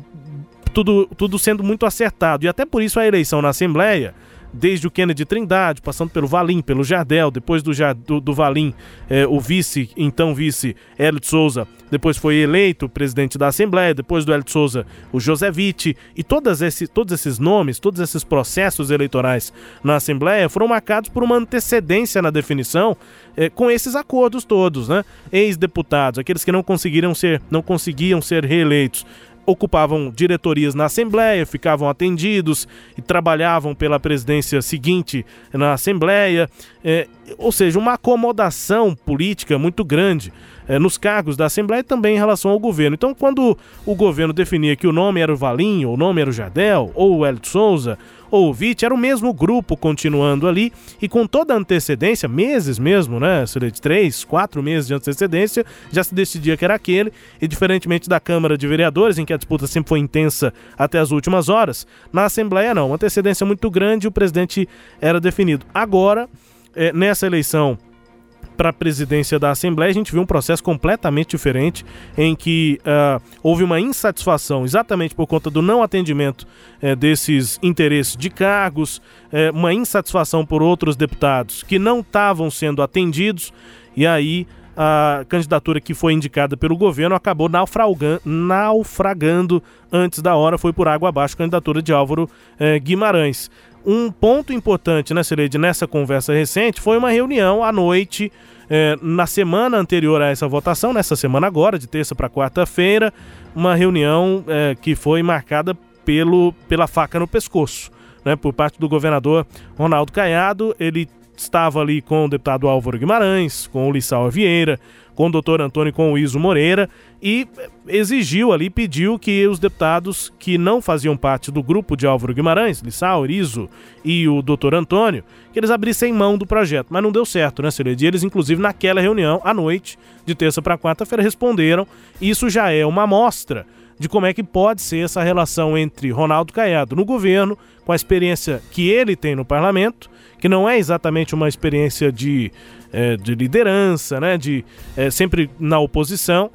tudo, 0.74 1.06
tudo 1.18 1.38
sendo 1.38 1.66
muito 1.66 1.86
acertado. 1.86 2.46
E 2.46 2.48
até 2.48 2.66
por 2.66 2.82
isso 2.82 2.98
a 2.98 3.06
eleição 3.06 3.42
na 3.42 3.50
Assembleia 3.50 4.16
desde 4.56 4.88
o 4.88 4.92
Kennedy 4.92 5.26
Trindade, 5.26 5.82
passando 5.82 6.10
pelo 6.10 6.28
Valim, 6.28 6.62
pelo 6.62 6.84
Jardel, 6.84 7.30
depois 7.30 7.62
do, 7.62 7.72
do, 8.06 8.22
do 8.22 8.34
Valim, 8.34 8.74
é, 9.10 9.28
o 9.28 9.40
vice, 9.40 9.90
então 9.98 10.34
vice, 10.34 10.76
Hélio 10.98 11.20
de 11.20 11.28
Souza, 11.28 11.68
depois 11.92 12.18
foi 12.18 12.38
eleito 12.38 12.90
presidente 12.90 13.38
da 13.38 13.48
Assembleia, 13.48 13.94
depois 13.94 14.26
do 14.26 14.34
Hélio 14.34 14.44
de 14.44 14.52
Souza, 14.52 14.86
o 15.12 15.20
José 15.20 15.52
Witt, 15.56 15.96
e 16.16 16.24
todas 16.24 16.62
esse, 16.62 16.88
todos 16.88 17.14
esses 17.14 17.38
nomes, 17.38 17.80
todos 17.80 18.00
esses 18.00 18.24
processos 18.24 18.90
eleitorais 18.92 19.54
na 19.84 19.96
Assembleia 19.96 20.50
foram 20.50 20.68
marcados 20.68 21.10
por 21.10 21.24
uma 21.24 21.36
antecedência 21.36 22.22
na 22.22 22.32
definição 22.32 22.98
é, 23.38 23.50
com 23.50 23.70
esses 23.70 23.96
acordos 23.96 24.46
todos, 24.46 24.88
né? 24.88 25.04
Ex-deputados, 25.32 26.20
aqueles 26.20 26.44
que 26.44 26.52
não 26.52 26.64
conseguiram 26.64 27.14
ser, 27.14 27.42
não 27.52 27.62
conseguiam 27.62 28.22
ser 28.22 28.46
reeleitos, 28.46 29.06
ocupavam 29.46 30.12
diretorias 30.14 30.74
na 30.74 30.86
Assembleia, 30.86 31.46
ficavam 31.46 31.90
atendidos 31.90 32.68
e 32.98 33.02
trabalhavam 33.02 33.76
pela 33.76 34.00
presidência 34.00 34.62
seguinte 34.62 35.26
na 35.54 35.74
Assembleia, 35.74 36.50
é, 36.84 37.08
ou 37.38 37.52
seja, 37.52 37.78
uma 37.80 37.94
acomodação 37.94 38.96
política 38.96 39.58
muito 39.58 39.84
grande 39.84 40.32
é, 40.68 40.80
nos 40.80 40.98
cargos 40.98 41.38
da 41.38 41.46
Assembleia 41.46 41.82
e 41.82 41.84
também 41.84 42.16
em 42.16 42.20
relação 42.20 42.52
ao 42.52 42.60
governo. 42.60 42.96
Então, 42.96 43.14
quando 43.14 43.58
o 43.86 43.96
governo 43.96 44.34
definia 44.34 44.76
que 44.76 44.88
o 44.88 44.92
nome 44.92 45.20
era 45.20 45.34
o 45.34 45.38
Valinho, 45.38 45.92
o 45.92 45.98
nome 45.98 46.22
era 46.22 46.30
o 46.30 46.34
Jardel, 46.34 46.92
ou 46.96 47.18
o 47.18 47.26
Hélio 47.26 47.40
Souza, 47.44 47.98
ou 48.36 48.50
o 48.50 48.54
Vite, 48.54 48.86
era 48.86 48.94
o 48.94 48.98
mesmo 48.98 49.34
grupo 49.34 49.78
continuando 49.78 50.48
ali 50.48 50.72
e 51.02 51.08
com 51.08 51.26
toda 51.26 51.54
a 51.54 51.58
antecedência, 51.58 52.28
meses 52.28 52.78
mesmo, 52.78 53.20
né? 53.20 53.46
De 53.46 53.82
três, 53.82 54.24
quatro 54.24 54.62
meses 54.62 54.88
de 54.88 54.94
antecedência, 54.94 55.66
já 55.92 56.04
se 56.04 56.14
decidia 56.14 56.58
que 56.58 56.66
era 56.66 56.76
aquele. 56.76 57.12
E 57.42 57.48
diferentemente 57.48 58.10
da 58.10 58.20
Câmara 58.20 58.58
de 58.58 58.68
Vereadores, 58.68 59.18
em 59.18 59.26
que 59.26 59.34
a 59.34 59.38
disputa 59.38 59.68
sempre 59.68 59.90
foi 59.90 60.00
intensa 60.00 60.54
até 60.78 61.00
as 61.00 61.12
últimas 61.12 61.50
horas, 61.50 61.88
na 62.12 62.26
Assembleia 62.26 62.74
não. 62.74 62.88
Uma 62.88 62.96
antecedência 62.96 63.46
muito 63.46 63.70
grande 63.70 64.06
e 64.06 64.10
o 64.10 64.12
presidente 64.12 64.68
era 65.00 65.20
definido. 65.20 65.66
Agora, 65.74 66.28
é, 66.76 66.92
nessa 66.92 67.26
eleição 67.26 67.78
para 68.56 68.70
a 68.70 68.74
presidência 68.74 69.38
da 69.38 69.52
Assembleia, 69.52 69.90
a 69.90 69.94
gente 69.94 70.12
viu 70.12 70.22
um 70.22 70.26
processo 70.26 70.64
completamente 70.64 71.32
diferente, 71.32 71.86
em 72.18 72.36
que 72.36 72.80
uh, 72.82 73.22
houve 73.44 73.64
uma 73.64 73.80
insatisfação 73.80 74.66
exatamente 74.66 75.14
por 75.14 75.28
conta 75.28 75.50
do 75.50 75.62
não 75.62 75.84
atendimento 75.84 76.48
uh, 76.82 76.96
desses 76.96 77.60
interesses 77.62 78.16
de 78.16 78.30
cargos, 78.30 78.98
uh, 78.98 79.52
uma 79.54 79.74
insatisfação 79.74 80.46
por 80.46 80.64
outros 80.64 80.96
deputados 80.96 81.64
que 81.64 81.78
não 81.78 82.00
estavam 82.00 82.50
sendo 82.50 82.82
atendidos, 82.82 83.54
e 83.96 84.06
aí 84.06 84.48
a 84.76 85.26
candidatura 85.30 85.80
que 85.80 85.94
foi 85.94 86.14
indicada 86.14 86.58
pelo 86.58 86.76
governo 86.76 87.16
acabou 87.16 87.50
naufragando 88.26 89.64
antes 89.92 90.22
da 90.22 90.36
hora, 90.36 90.58
foi 90.58 90.74
por 90.74 90.88
água 90.88 91.10
abaixo 91.10 91.36
a 91.36 91.38
candidatura 91.38 91.82
de 91.82 91.94
Álvaro 91.94 92.30
eh, 92.60 92.80
Guimarães. 92.80 93.50
Um 93.86 94.12
ponto 94.12 94.52
importante, 94.52 95.14
né, 95.14 95.22
Cileide, 95.22 95.60
nessa 95.60 95.88
conversa 95.88 96.34
recente 96.34 96.82
foi 96.82 96.98
uma 96.98 97.12
reunião 97.12 97.64
à 97.64 97.72
noite, 97.72 98.32
é, 98.68 98.98
na 99.00 99.28
semana 99.28 99.78
anterior 99.78 100.20
a 100.24 100.32
essa 100.32 100.48
votação, 100.48 100.92
nessa 100.92 101.16
semana 101.16 101.46
agora, 101.46 101.78
de 101.78 101.88
terça 101.88 102.16
para 102.16 102.28
quarta-feira, 102.28 103.14
uma 103.56 103.76
reunião 103.76 104.44
é, 104.48 104.76
que 104.76 104.96
foi 104.96 105.22
marcada 105.22 105.78
pelo, 106.04 106.52
pela 106.68 106.88
faca 106.88 107.20
no 107.20 107.28
pescoço, 107.28 107.92
né, 108.24 108.36
por 108.36 108.54
parte 108.54 108.80
do 108.80 108.90
governador 108.90 109.46
Ronaldo 109.78 110.12
Caiado. 110.12 110.76
Ele 110.80 111.08
estava 111.36 111.82
ali 111.82 112.02
com 112.02 112.26
o 112.26 112.30
deputado 112.30 112.68
Álvaro 112.68 112.98
Guimarães, 112.98 113.68
com 113.68 113.90
o 113.90 113.92
Lissau 113.92 114.30
Vieira, 114.30 114.80
com 115.16 115.28
o 115.28 115.32
doutor 115.32 115.62
Antônio 115.62 115.94
com 115.94 116.12
o 116.12 116.18
Iso 116.18 116.38
Moreira 116.38 116.90
e 117.24 117.48
exigiu 117.88 118.52
ali, 118.52 118.70
pediu 118.70 119.18
que 119.18 119.48
os 119.48 119.58
deputados 119.58 120.32
que 120.38 120.58
não 120.58 120.82
faziam 120.82 121.16
parte 121.16 121.52
do 121.52 121.64
grupo 121.64 121.96
de 121.96 122.06
Álvaro 122.06 122.34
Guimarães, 122.34 122.82
Lissau, 122.82 123.26
Iso 123.26 123.70
e 124.04 124.28
o 124.28 124.42
doutor 124.42 124.76
Antônio, 124.76 125.24
que 125.52 125.58
eles 125.58 125.72
abrissem 125.72 126.14
mão 126.14 126.38
do 126.38 126.46
projeto. 126.46 126.88
Mas 126.90 127.02
não 127.02 127.12
deu 127.12 127.26
certo, 127.26 127.62
né, 127.62 127.72
Celede? 127.72 128.06
Eles, 128.06 128.24
inclusive, 128.24 128.62
naquela 128.62 129.02
reunião, 129.02 129.42
à 129.44 129.54
noite, 129.54 129.98
de 130.26 130.36
terça 130.36 130.62
para 130.62 130.78
quarta-feira, 130.78 131.24
responderam. 131.24 131.88
Isso 132.22 132.50
já 132.50 132.70
é 132.72 132.86
uma 132.86 133.04
amostra 133.04 133.66
de 133.98 134.10
como 134.10 134.26
é 134.26 134.34
que 134.34 134.44
pode 134.44 134.82
ser 134.82 135.06
essa 135.06 135.24
relação 135.24 135.78
entre 135.78 136.12
Ronaldo 136.12 136.52
Caiado 136.52 136.96
no 136.96 137.06
governo, 137.06 137.58
com 137.86 137.92
a 137.92 137.96
experiência 137.96 138.62
que 138.72 138.90
ele 138.90 139.16
tem 139.16 139.36
no 139.36 139.46
parlamento, 139.46 140.10
que 140.40 140.50
não 140.50 140.70
é 140.70 140.78
exatamente 140.78 141.34
uma 141.34 141.48
experiência 141.48 142.12
de, 142.12 142.52
é, 142.92 143.18
de 143.18 143.36
liderança, 143.36 144.20
né, 144.20 144.38
de 144.38 144.64
é, 144.96 145.10
sempre 145.10 145.50
na 145.60 145.80
oposição, 145.80 146.52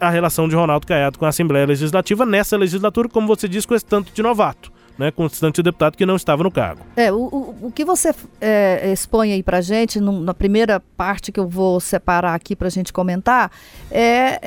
a 0.00 0.10
relação 0.10 0.48
de 0.48 0.54
Ronaldo 0.54 0.86
Caiado 0.86 1.18
com 1.18 1.24
a 1.24 1.28
Assembleia 1.28 1.66
Legislativa 1.66 2.26
nessa 2.26 2.56
legislatura, 2.56 3.08
como 3.08 3.26
você 3.26 3.48
disse, 3.48 3.66
com 3.66 3.74
esse 3.74 3.84
tanto 3.84 4.12
de 4.12 4.22
novato. 4.22 4.72
Né, 4.96 5.10
com 5.10 5.26
esse 5.26 5.40
tanto 5.40 5.56
de 5.56 5.64
deputado 5.64 5.96
que 5.96 6.06
não 6.06 6.14
estava 6.14 6.44
no 6.44 6.52
cargo. 6.52 6.82
É, 6.94 7.10
o, 7.10 7.52
o, 7.62 7.72
que 7.74 7.84
você 7.84 8.14
é, 8.40 8.92
expõe 8.92 9.32
aí 9.32 9.42
para 9.42 9.60
gente, 9.60 9.98
na 9.98 10.32
primeira 10.32 10.78
parte 10.96 11.32
que 11.32 11.40
eu 11.40 11.48
vou 11.48 11.80
separar 11.80 12.32
aqui 12.32 12.54
para 12.54 12.68
a 12.68 12.70
gente 12.70 12.92
comentar, 12.92 13.50
é 13.90 14.38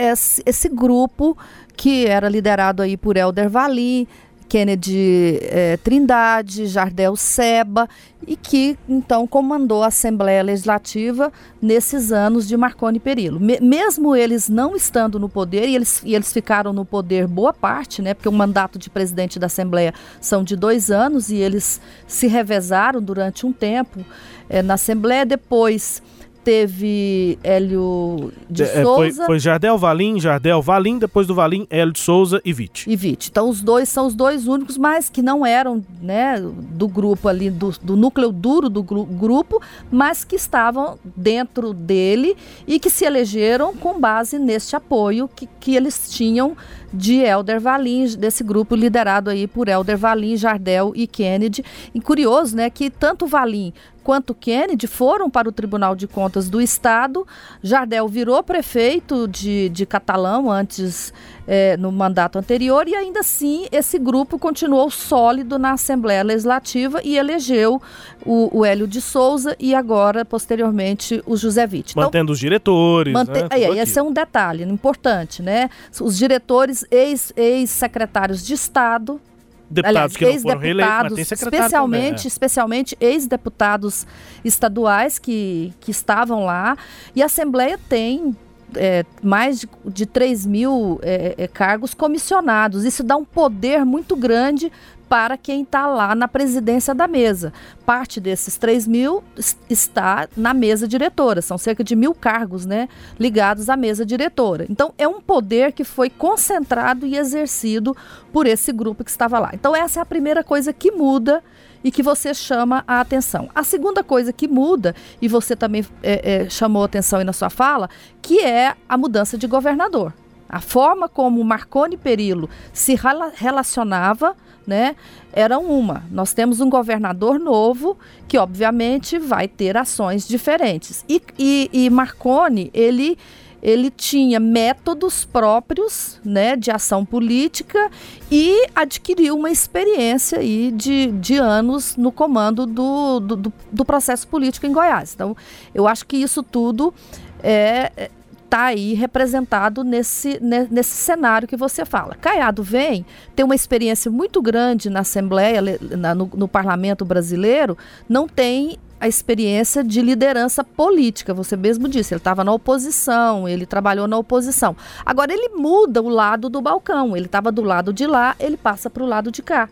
esse, 0.45 0.69
grupo 0.69 1.37
que 1.75 2.05
era 2.05 2.29
liderado 2.29 2.81
aí 2.81 2.95
por 2.95 3.17
Helder 3.17 3.49
Valim, 3.49 4.07
Kennedy 4.47 5.39
eh, 5.41 5.77
Trindade, 5.83 6.67
Jardel 6.67 7.15
Seba, 7.15 7.87
e 8.25 8.35
que 8.35 8.77
então 8.87 9.27
comandou 9.27 9.83
a 9.83 9.87
Assembleia 9.87 10.41
Legislativa 10.41 11.31
nesses 11.61 12.11
anos 12.11 12.47
de 12.47 12.55
Marconi 12.57 12.99
Perillo. 12.99 13.39
Me 13.39 13.59
mesmo 13.59 14.15
eles 14.15 14.49
não 14.49 14.75
estando 14.75 15.19
no 15.19 15.29
poder, 15.29 15.67
e 15.67 15.75
eles, 15.75 16.01
e 16.03 16.15
eles 16.15 16.31
ficaram 16.31 16.73
no 16.73 16.85
poder 16.85 17.27
boa 17.27 17.53
parte, 17.53 18.01
né, 18.01 18.13
porque 18.13 18.29
o 18.29 18.31
mandato 18.31 18.79
de 18.79 18.89
presidente 18.89 19.37
da 19.37 19.47
Assembleia 19.47 19.93
são 20.19 20.43
de 20.43 20.55
dois 20.55 20.89
anos, 20.89 21.29
e 21.29 21.35
eles 21.35 21.79
se 22.07 22.27
revezaram 22.27 23.01
durante 23.01 23.45
um 23.45 23.53
tempo 23.53 24.05
eh, 24.49 24.61
na 24.61 24.75
Assembleia, 24.75 25.25
depois 25.25 26.01
teve 26.47 27.37
Hélio 27.43 28.31
de 28.49 28.63
é, 28.63 28.81
Souza. 28.81 29.15
Foi, 29.17 29.25
foi, 29.25 29.39
Jardel 29.39 29.77
Valim, 29.77 30.17
Jardel 30.17 30.61
Valim, 30.61 30.97
depois 30.97 31.27
do 31.27 31.35
Valim, 31.35 31.67
Hélio 31.69 31.91
de 31.91 31.99
Souza 31.99 32.41
e 32.45 32.53
Vite. 32.53 32.89
E 32.89 32.95
Vite. 32.95 33.27
Então 33.29 33.49
os 33.49 33.61
dois 33.61 33.89
são 33.89 34.07
os 34.07 34.15
dois 34.15 34.47
únicos, 34.47 34.77
mas 34.77 35.09
que 35.09 35.21
não 35.21 35.45
eram 35.45 35.83
né, 36.01 36.39
do 36.39 36.87
grupo 36.87 37.27
ali, 37.27 37.49
do, 37.49 37.73
do 37.83 37.97
núcleo 37.97 38.31
duro 38.31 38.69
do 38.69 38.81
gru 38.81 39.03
grupo, 39.03 39.61
mas 39.91 40.23
que 40.23 40.37
estavam 40.37 40.97
dentro 41.03 41.73
dele 41.73 42.37
e 42.65 42.79
que 42.79 42.89
se 42.89 43.03
elegeram 43.03 43.75
com 43.75 43.99
base 43.99 44.39
neste 44.39 44.73
apoio 44.73 45.27
que, 45.27 45.49
que 45.59 45.75
eles 45.75 46.09
tinham 46.09 46.55
de 46.93 47.15
Helder 47.15 47.59
Valim, 47.59 48.05
desse 48.17 48.43
grupo 48.43 48.75
liderado 48.75 49.29
aí 49.29 49.47
por 49.47 49.67
Helder 49.67 49.97
Valim, 49.97 50.37
Jardel 50.37 50.93
e 50.95 51.07
Kennedy. 51.07 51.63
E 51.93 51.99
curioso, 51.99 52.55
né, 52.55 52.69
que 52.69 52.89
tanto 52.89 53.27
Valim 53.27 53.73
quanto 54.03 54.33
Kennedy 54.33 54.87
foram 54.87 55.29
para 55.29 55.49
o 55.49 55.51
Tribunal 55.51 55.93
de 55.93 56.07
Contas 56.07 56.49
do 56.49 56.61
Estado. 56.61 57.27
Jardel 57.61 58.07
virou 58.07 58.41
prefeito 58.41 59.27
de, 59.27 59.67
de 59.67 59.85
Catalão 59.85 60.49
antes 60.49 61.13
é, 61.47 61.77
no 61.77 61.91
mandato 61.91 62.37
anterior 62.37 62.87
e 62.87 62.93
ainda 62.93 63.21
assim 63.21 63.65
esse 63.71 63.97
grupo 63.97 64.37
continuou 64.37 64.91
sólido 64.91 65.57
na 65.57 65.71
Assembleia 65.71 66.21
Legislativa 66.21 66.99
e 67.03 67.17
elegeu 67.17 67.81
o, 68.25 68.59
o 68.59 68.65
Hélio 68.65 68.85
de 68.85 68.99
Souza 68.99 69.55
e 69.57 69.73
agora, 69.73 70.25
posteriormente, 70.25 71.23
o 71.25 71.37
José 71.37 71.63
Witt. 71.63 71.91
Então, 71.91 72.03
Mantendo 72.03 72.33
os 72.33 72.39
diretores. 72.39 73.13
Mante... 73.13 73.31
Né, 73.31 73.47
é, 73.51 73.77
esse 73.77 73.97
é 73.97 74.03
um 74.03 74.11
detalhe 74.11 74.63
importante, 74.63 75.41
né? 75.41 75.69
Os 76.01 76.17
diretores, 76.17 76.85
ex-secretários 76.91 78.39
ex 78.39 78.47
de 78.47 78.53
Estado, 78.53 79.21
deputados 79.69 79.97
Aliás, 79.97 80.17
que 80.17 80.25
não 80.25 80.39
foram 80.39 80.59
reeleitos, 80.59 81.31
especialmente, 81.31 81.71
também, 81.71 82.23
é. 82.23 82.27
especialmente 82.27 82.97
ex-deputados 82.99 84.07
estaduais 84.43 85.19
que, 85.19 85.73
que 85.79 85.91
estavam 85.91 86.45
lá. 86.45 86.77
E 87.15 87.21
a 87.21 87.25
Assembleia 87.25 87.79
tem 87.89 88.35
é, 88.75 89.05
mais 89.21 89.59
de, 89.59 89.69
de 89.85 90.05
3 90.05 90.45
mil 90.45 90.99
é, 91.01 91.35
é, 91.37 91.47
cargos 91.47 91.93
comissionados. 91.93 92.83
Isso 92.83 93.03
dá 93.03 93.15
um 93.15 93.25
poder 93.25 93.85
muito 93.85 94.15
grande 94.15 94.71
para 95.07 95.37
quem 95.37 95.61
está 95.61 95.87
lá 95.87 96.13
na 96.13 96.27
presidência 96.27 96.93
da 96.93 97.07
mesa. 97.07 97.53
Parte 97.85 98.19
desses 98.19 98.57
3 98.57 98.85
mil 98.87 99.23
está 99.69 100.27
na 100.35 100.53
mesa 100.53 100.87
diretora, 100.87 101.41
são 101.41 101.57
cerca 101.57 101.83
de 101.83 101.95
mil 101.95 102.13
cargos 102.13 102.65
né, 102.65 102.89
ligados 103.17 103.69
à 103.69 103.77
mesa 103.77 104.05
diretora. 104.05 104.65
Então, 104.69 104.93
é 104.97 105.07
um 105.07 105.21
poder 105.21 105.71
que 105.71 105.83
foi 105.83 106.09
concentrado 106.09 107.05
e 107.05 107.17
exercido 107.17 107.95
por 108.33 108.45
esse 108.45 108.73
grupo 108.73 109.03
que 109.03 109.09
estava 109.09 109.39
lá. 109.39 109.51
Então, 109.53 109.75
essa 109.75 109.99
é 109.99 110.01
a 110.01 110.05
primeira 110.05 110.43
coisa 110.43 110.73
que 110.73 110.91
muda 110.91 111.41
e 111.83 111.91
que 111.91 112.03
você 112.03 112.33
chama 112.33 112.83
a 112.87 112.99
atenção. 112.99 113.49
A 113.53 113.63
segunda 113.63 114.03
coisa 114.03 114.33
que 114.33 114.47
muda, 114.47 114.95
e 115.21 115.27
você 115.27 115.55
também 115.55 115.85
é, 116.03 116.43
é, 116.43 116.49
chamou 116.49 116.83
atenção 116.83 117.19
aí 117.19 117.25
na 117.25 117.33
sua 117.33 117.49
fala, 117.49 117.89
que 118.21 118.39
é 118.39 118.75
a 118.87 118.97
mudança 118.97 119.37
de 119.37 119.47
governador. 119.47 120.13
A 120.49 120.61
forma 120.61 121.09
como 121.09 121.43
Marconi 121.43 121.97
Perillo 121.97 122.49
se 122.71 122.97
relacionava 123.35 124.35
né, 124.65 124.95
era 125.31 125.57
uma. 125.57 126.03
Nós 126.11 126.33
temos 126.33 126.59
um 126.59 126.69
governador 126.69 127.39
novo 127.39 127.97
que, 128.27 128.37
obviamente, 128.37 129.17
vai 129.17 129.47
ter 129.47 129.77
ações 129.77 130.27
diferentes. 130.27 131.05
E, 131.07 131.21
e, 131.39 131.69
e 131.71 131.89
Marconi, 131.89 132.69
ele 132.73 133.17
ele 133.61 133.89
tinha 133.89 134.39
métodos 134.39 135.25
próprios 135.25 136.19
né, 136.23 136.55
de 136.55 136.71
ação 136.71 137.05
política 137.05 137.89
e 138.31 138.67
adquiriu 138.75 139.35
uma 139.35 139.49
experiência 139.49 140.39
aí 140.39 140.71
de, 140.71 141.07
de 141.13 141.35
anos 141.35 141.95
no 141.95 142.11
comando 142.11 142.65
do, 142.65 143.19
do, 143.19 143.53
do 143.71 143.85
processo 143.85 144.27
político 144.27 144.65
em 144.65 144.71
Goiás. 144.71 145.13
Então, 145.13 145.35
eu 145.73 145.87
acho 145.87 146.05
que 146.05 146.17
isso 146.17 146.43
tudo 146.43 146.93
é, 147.41 148.09
está 148.47 148.65
aí 148.65 148.93
representado 148.93 149.83
nesse, 149.83 150.39
nesse 150.41 150.95
cenário 150.95 151.47
que 151.47 151.57
você 151.57 151.85
fala. 151.85 152.15
Caiado 152.15 152.63
vem, 152.63 153.05
tem 153.35 153.43
uma 153.45 153.55
experiência 153.55 154.09
muito 154.09 154.41
grande 154.41 154.89
na 154.89 155.01
Assembleia, 155.01 155.61
na, 155.97 156.15
no, 156.15 156.29
no 156.33 156.47
parlamento 156.47 157.03
brasileiro, 157.03 157.77
não 158.07 158.27
tem 158.27 158.77
a 158.99 159.07
experiência 159.07 159.83
de 159.83 160.01
liderança 160.01 160.63
política. 160.63 161.33
Você 161.33 161.55
mesmo 161.55 161.87
disse, 161.87 162.13
ele 162.13 162.19
estava 162.19 162.43
na 162.43 162.51
oposição, 162.51 163.47
ele 163.47 163.65
trabalhou 163.65 164.07
na 164.07 164.17
oposição. 164.17 164.75
Agora 165.05 165.31
ele 165.31 165.49
muda 165.49 166.01
o 166.01 166.09
lado 166.09 166.49
do 166.49 166.61
balcão. 166.61 167.15
Ele 167.15 167.25
estava 167.25 167.51
do 167.51 167.63
lado 167.63 167.93
de 167.93 168.07
lá, 168.07 168.35
ele 168.39 168.57
passa 168.57 168.89
para 168.89 169.03
o 169.03 169.07
lado 169.07 169.31
de 169.31 169.41
cá. 169.41 169.69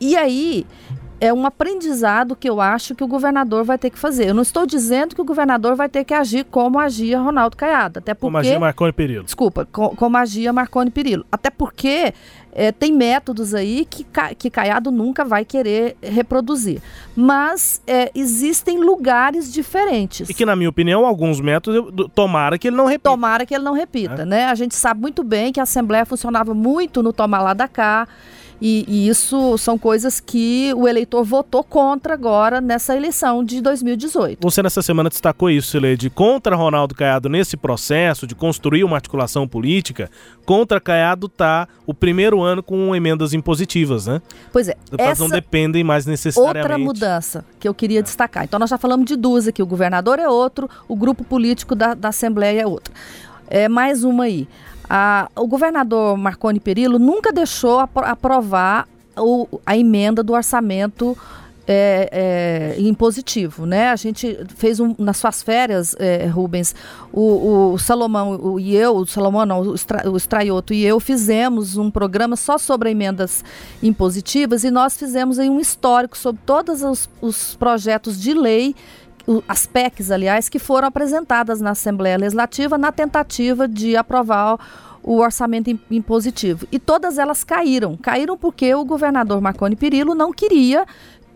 E 0.00 0.16
aí 0.16 0.66
é 1.20 1.32
um 1.32 1.46
aprendizado 1.46 2.36
que 2.36 2.48
eu 2.48 2.60
acho 2.60 2.94
que 2.94 3.02
o 3.02 3.06
governador 3.06 3.64
vai 3.64 3.78
ter 3.78 3.90
que 3.90 3.98
fazer. 3.98 4.28
Eu 4.28 4.34
não 4.34 4.42
estou 4.42 4.66
dizendo 4.66 5.14
que 5.14 5.20
o 5.20 5.24
governador 5.24 5.74
vai 5.74 5.88
ter 5.88 6.04
que 6.04 6.14
agir 6.14 6.44
como 6.44 6.78
agia 6.78 7.18
Ronaldo 7.18 7.56
Caiado, 7.56 7.98
até 7.98 8.14
porque... 8.14 8.26
Como 8.26 8.38
agia 8.38 8.60
Marconi 8.60 8.92
Perillo. 8.92 9.24
Desculpa, 9.24 9.66
com, 9.70 9.90
como 9.90 10.16
agia 10.16 10.52
Marconi 10.52 10.90
Perillo. 10.90 11.24
Até 11.30 11.50
porque 11.50 12.12
é, 12.52 12.72
tem 12.72 12.90
métodos 12.90 13.54
aí 13.54 13.86
que, 13.88 14.06
que 14.38 14.48
Caiado 14.48 14.90
nunca 14.90 15.24
vai 15.24 15.44
querer 15.44 15.96
reproduzir. 16.02 16.80
Mas 17.14 17.82
é, 17.86 18.10
existem 18.14 18.78
lugares 18.78 19.52
diferentes. 19.52 20.28
E 20.28 20.32
que, 20.34 20.46
na 20.46 20.56
minha 20.56 20.70
opinião, 20.70 21.04
alguns 21.04 21.38
métodos, 21.38 22.08
tomara 22.14 22.58
que 22.58 22.68
ele 22.68 22.76
não 22.76 22.86
repita. 22.86 23.10
Tomara 23.10 23.44
que 23.44 23.54
ele 23.54 23.64
não 23.64 23.74
repita, 23.74 24.22
é. 24.22 24.24
né? 24.24 24.46
A 24.46 24.54
gente 24.54 24.74
sabe 24.74 25.00
muito 25.02 25.22
bem 25.22 25.52
que 25.52 25.60
a 25.60 25.64
Assembleia 25.64 26.06
funcionava 26.06 26.54
muito 26.54 27.02
no 27.02 27.12
tomar 27.12 27.42
lá 27.42 27.52
da 27.52 27.68
cá, 27.68 28.08
e, 28.60 28.84
e, 28.88 29.08
isso 29.08 29.58
são 29.58 29.76
coisas 29.76 30.18
que 30.18 30.72
o 30.74 30.88
eleitor 30.88 31.24
votou 31.24 31.62
contra 31.62 32.14
agora 32.14 32.60
nessa 32.60 32.96
eleição 32.96 33.44
de 33.44 33.60
2018. 33.60 34.38
Você 34.40 34.62
nessa 34.62 34.80
semana 34.80 35.10
destacou 35.10 35.50
isso, 35.50 35.70
Sileide, 35.70 36.08
contra 36.08 36.56
Ronaldo 36.56 36.94
Caiado 36.94 37.28
nesse 37.28 37.56
processo 37.56 38.26
de 38.26 38.34
construir 38.34 38.82
uma 38.82 38.96
articulação 38.96 39.46
política, 39.46 40.10
contra 40.44 40.80
Caiado 40.80 41.26
está 41.26 41.68
o 41.86 41.92
primeiro 41.92 42.40
ano 42.42 42.62
com 42.62 42.94
emendas 42.96 43.34
impositivas, 43.34 44.06
né? 44.06 44.22
Pois 44.52 44.68
é. 44.68 44.76
Essa 44.96 45.22
não 45.22 45.28
dependem 45.28 45.84
mais 45.84 46.06
necessariamente. 46.06 46.58
Outra 46.58 46.78
mudança 46.78 47.44
que 47.60 47.68
eu 47.68 47.74
queria 47.74 48.00
é. 48.00 48.02
destacar. 48.02 48.44
Então 48.44 48.58
nós 48.58 48.70
já 48.70 48.78
falamos 48.78 49.06
de 49.06 49.16
duas 49.16 49.46
aqui, 49.46 49.62
o 49.62 49.66
governador 49.66 50.18
é 50.18 50.28
outro, 50.28 50.68
o 50.88 50.96
grupo 50.96 51.24
político 51.24 51.74
da, 51.74 51.94
da 51.94 52.08
Assembleia 52.08 52.62
é 52.62 52.66
outro. 52.66 52.92
É 53.48 53.68
mais 53.68 54.02
uma 54.02 54.24
aí. 54.24 54.48
A, 54.88 55.28
o 55.34 55.46
governador 55.46 56.16
Marconi 56.16 56.60
Perillo 56.60 56.98
nunca 56.98 57.32
deixou 57.32 57.80
aprovar 57.80 58.88
o, 59.16 59.60
a 59.64 59.76
emenda 59.76 60.22
do 60.22 60.32
orçamento 60.32 61.16
é, 61.66 62.76
é, 62.78 62.80
impositivo, 62.80 63.66
né? 63.66 63.90
A 63.90 63.96
gente 63.96 64.38
fez 64.54 64.78
um, 64.78 64.94
nas 64.98 65.16
suas 65.16 65.42
férias, 65.42 65.96
é, 65.98 66.26
Rubens, 66.26 66.74
o, 67.12 67.72
o 67.72 67.78
Salomão 67.78 68.38
o, 68.40 68.60
e 68.60 68.76
eu, 68.76 68.94
o 68.94 69.06
Salomão 69.06 69.44
não, 69.44 69.60
o, 69.62 69.74
Estra, 69.74 70.44
e 70.44 70.84
eu 70.84 71.00
fizemos 71.00 71.76
um 71.76 71.90
programa 71.90 72.36
só 72.36 72.56
sobre 72.56 72.90
emendas 72.90 73.44
impositivas 73.82 74.62
e 74.62 74.70
nós 74.70 74.96
fizemos 74.96 75.38
aí 75.38 75.50
um 75.50 75.58
histórico 75.58 76.16
sobre 76.16 76.40
todos 76.46 76.82
os, 76.82 77.10
os 77.20 77.56
projetos 77.56 78.20
de 78.20 78.32
lei 78.32 78.74
as 79.48 79.66
PECs, 79.66 80.10
aliás, 80.10 80.48
que 80.48 80.58
foram 80.58 80.88
apresentadas 80.88 81.60
na 81.60 81.70
Assembleia 81.70 82.16
Legislativa 82.16 82.78
na 82.78 82.92
tentativa 82.92 83.66
de 83.66 83.96
aprovar 83.96 84.58
o 85.02 85.18
orçamento 85.18 85.70
impositivo. 85.90 86.66
E 86.70 86.78
todas 86.78 87.18
elas 87.18 87.44
caíram. 87.44 87.96
Caíram 87.96 88.36
porque 88.36 88.74
o 88.74 88.84
governador 88.84 89.40
Marconi 89.40 89.76
Perillo 89.76 90.14
não 90.14 90.32
queria 90.32 90.84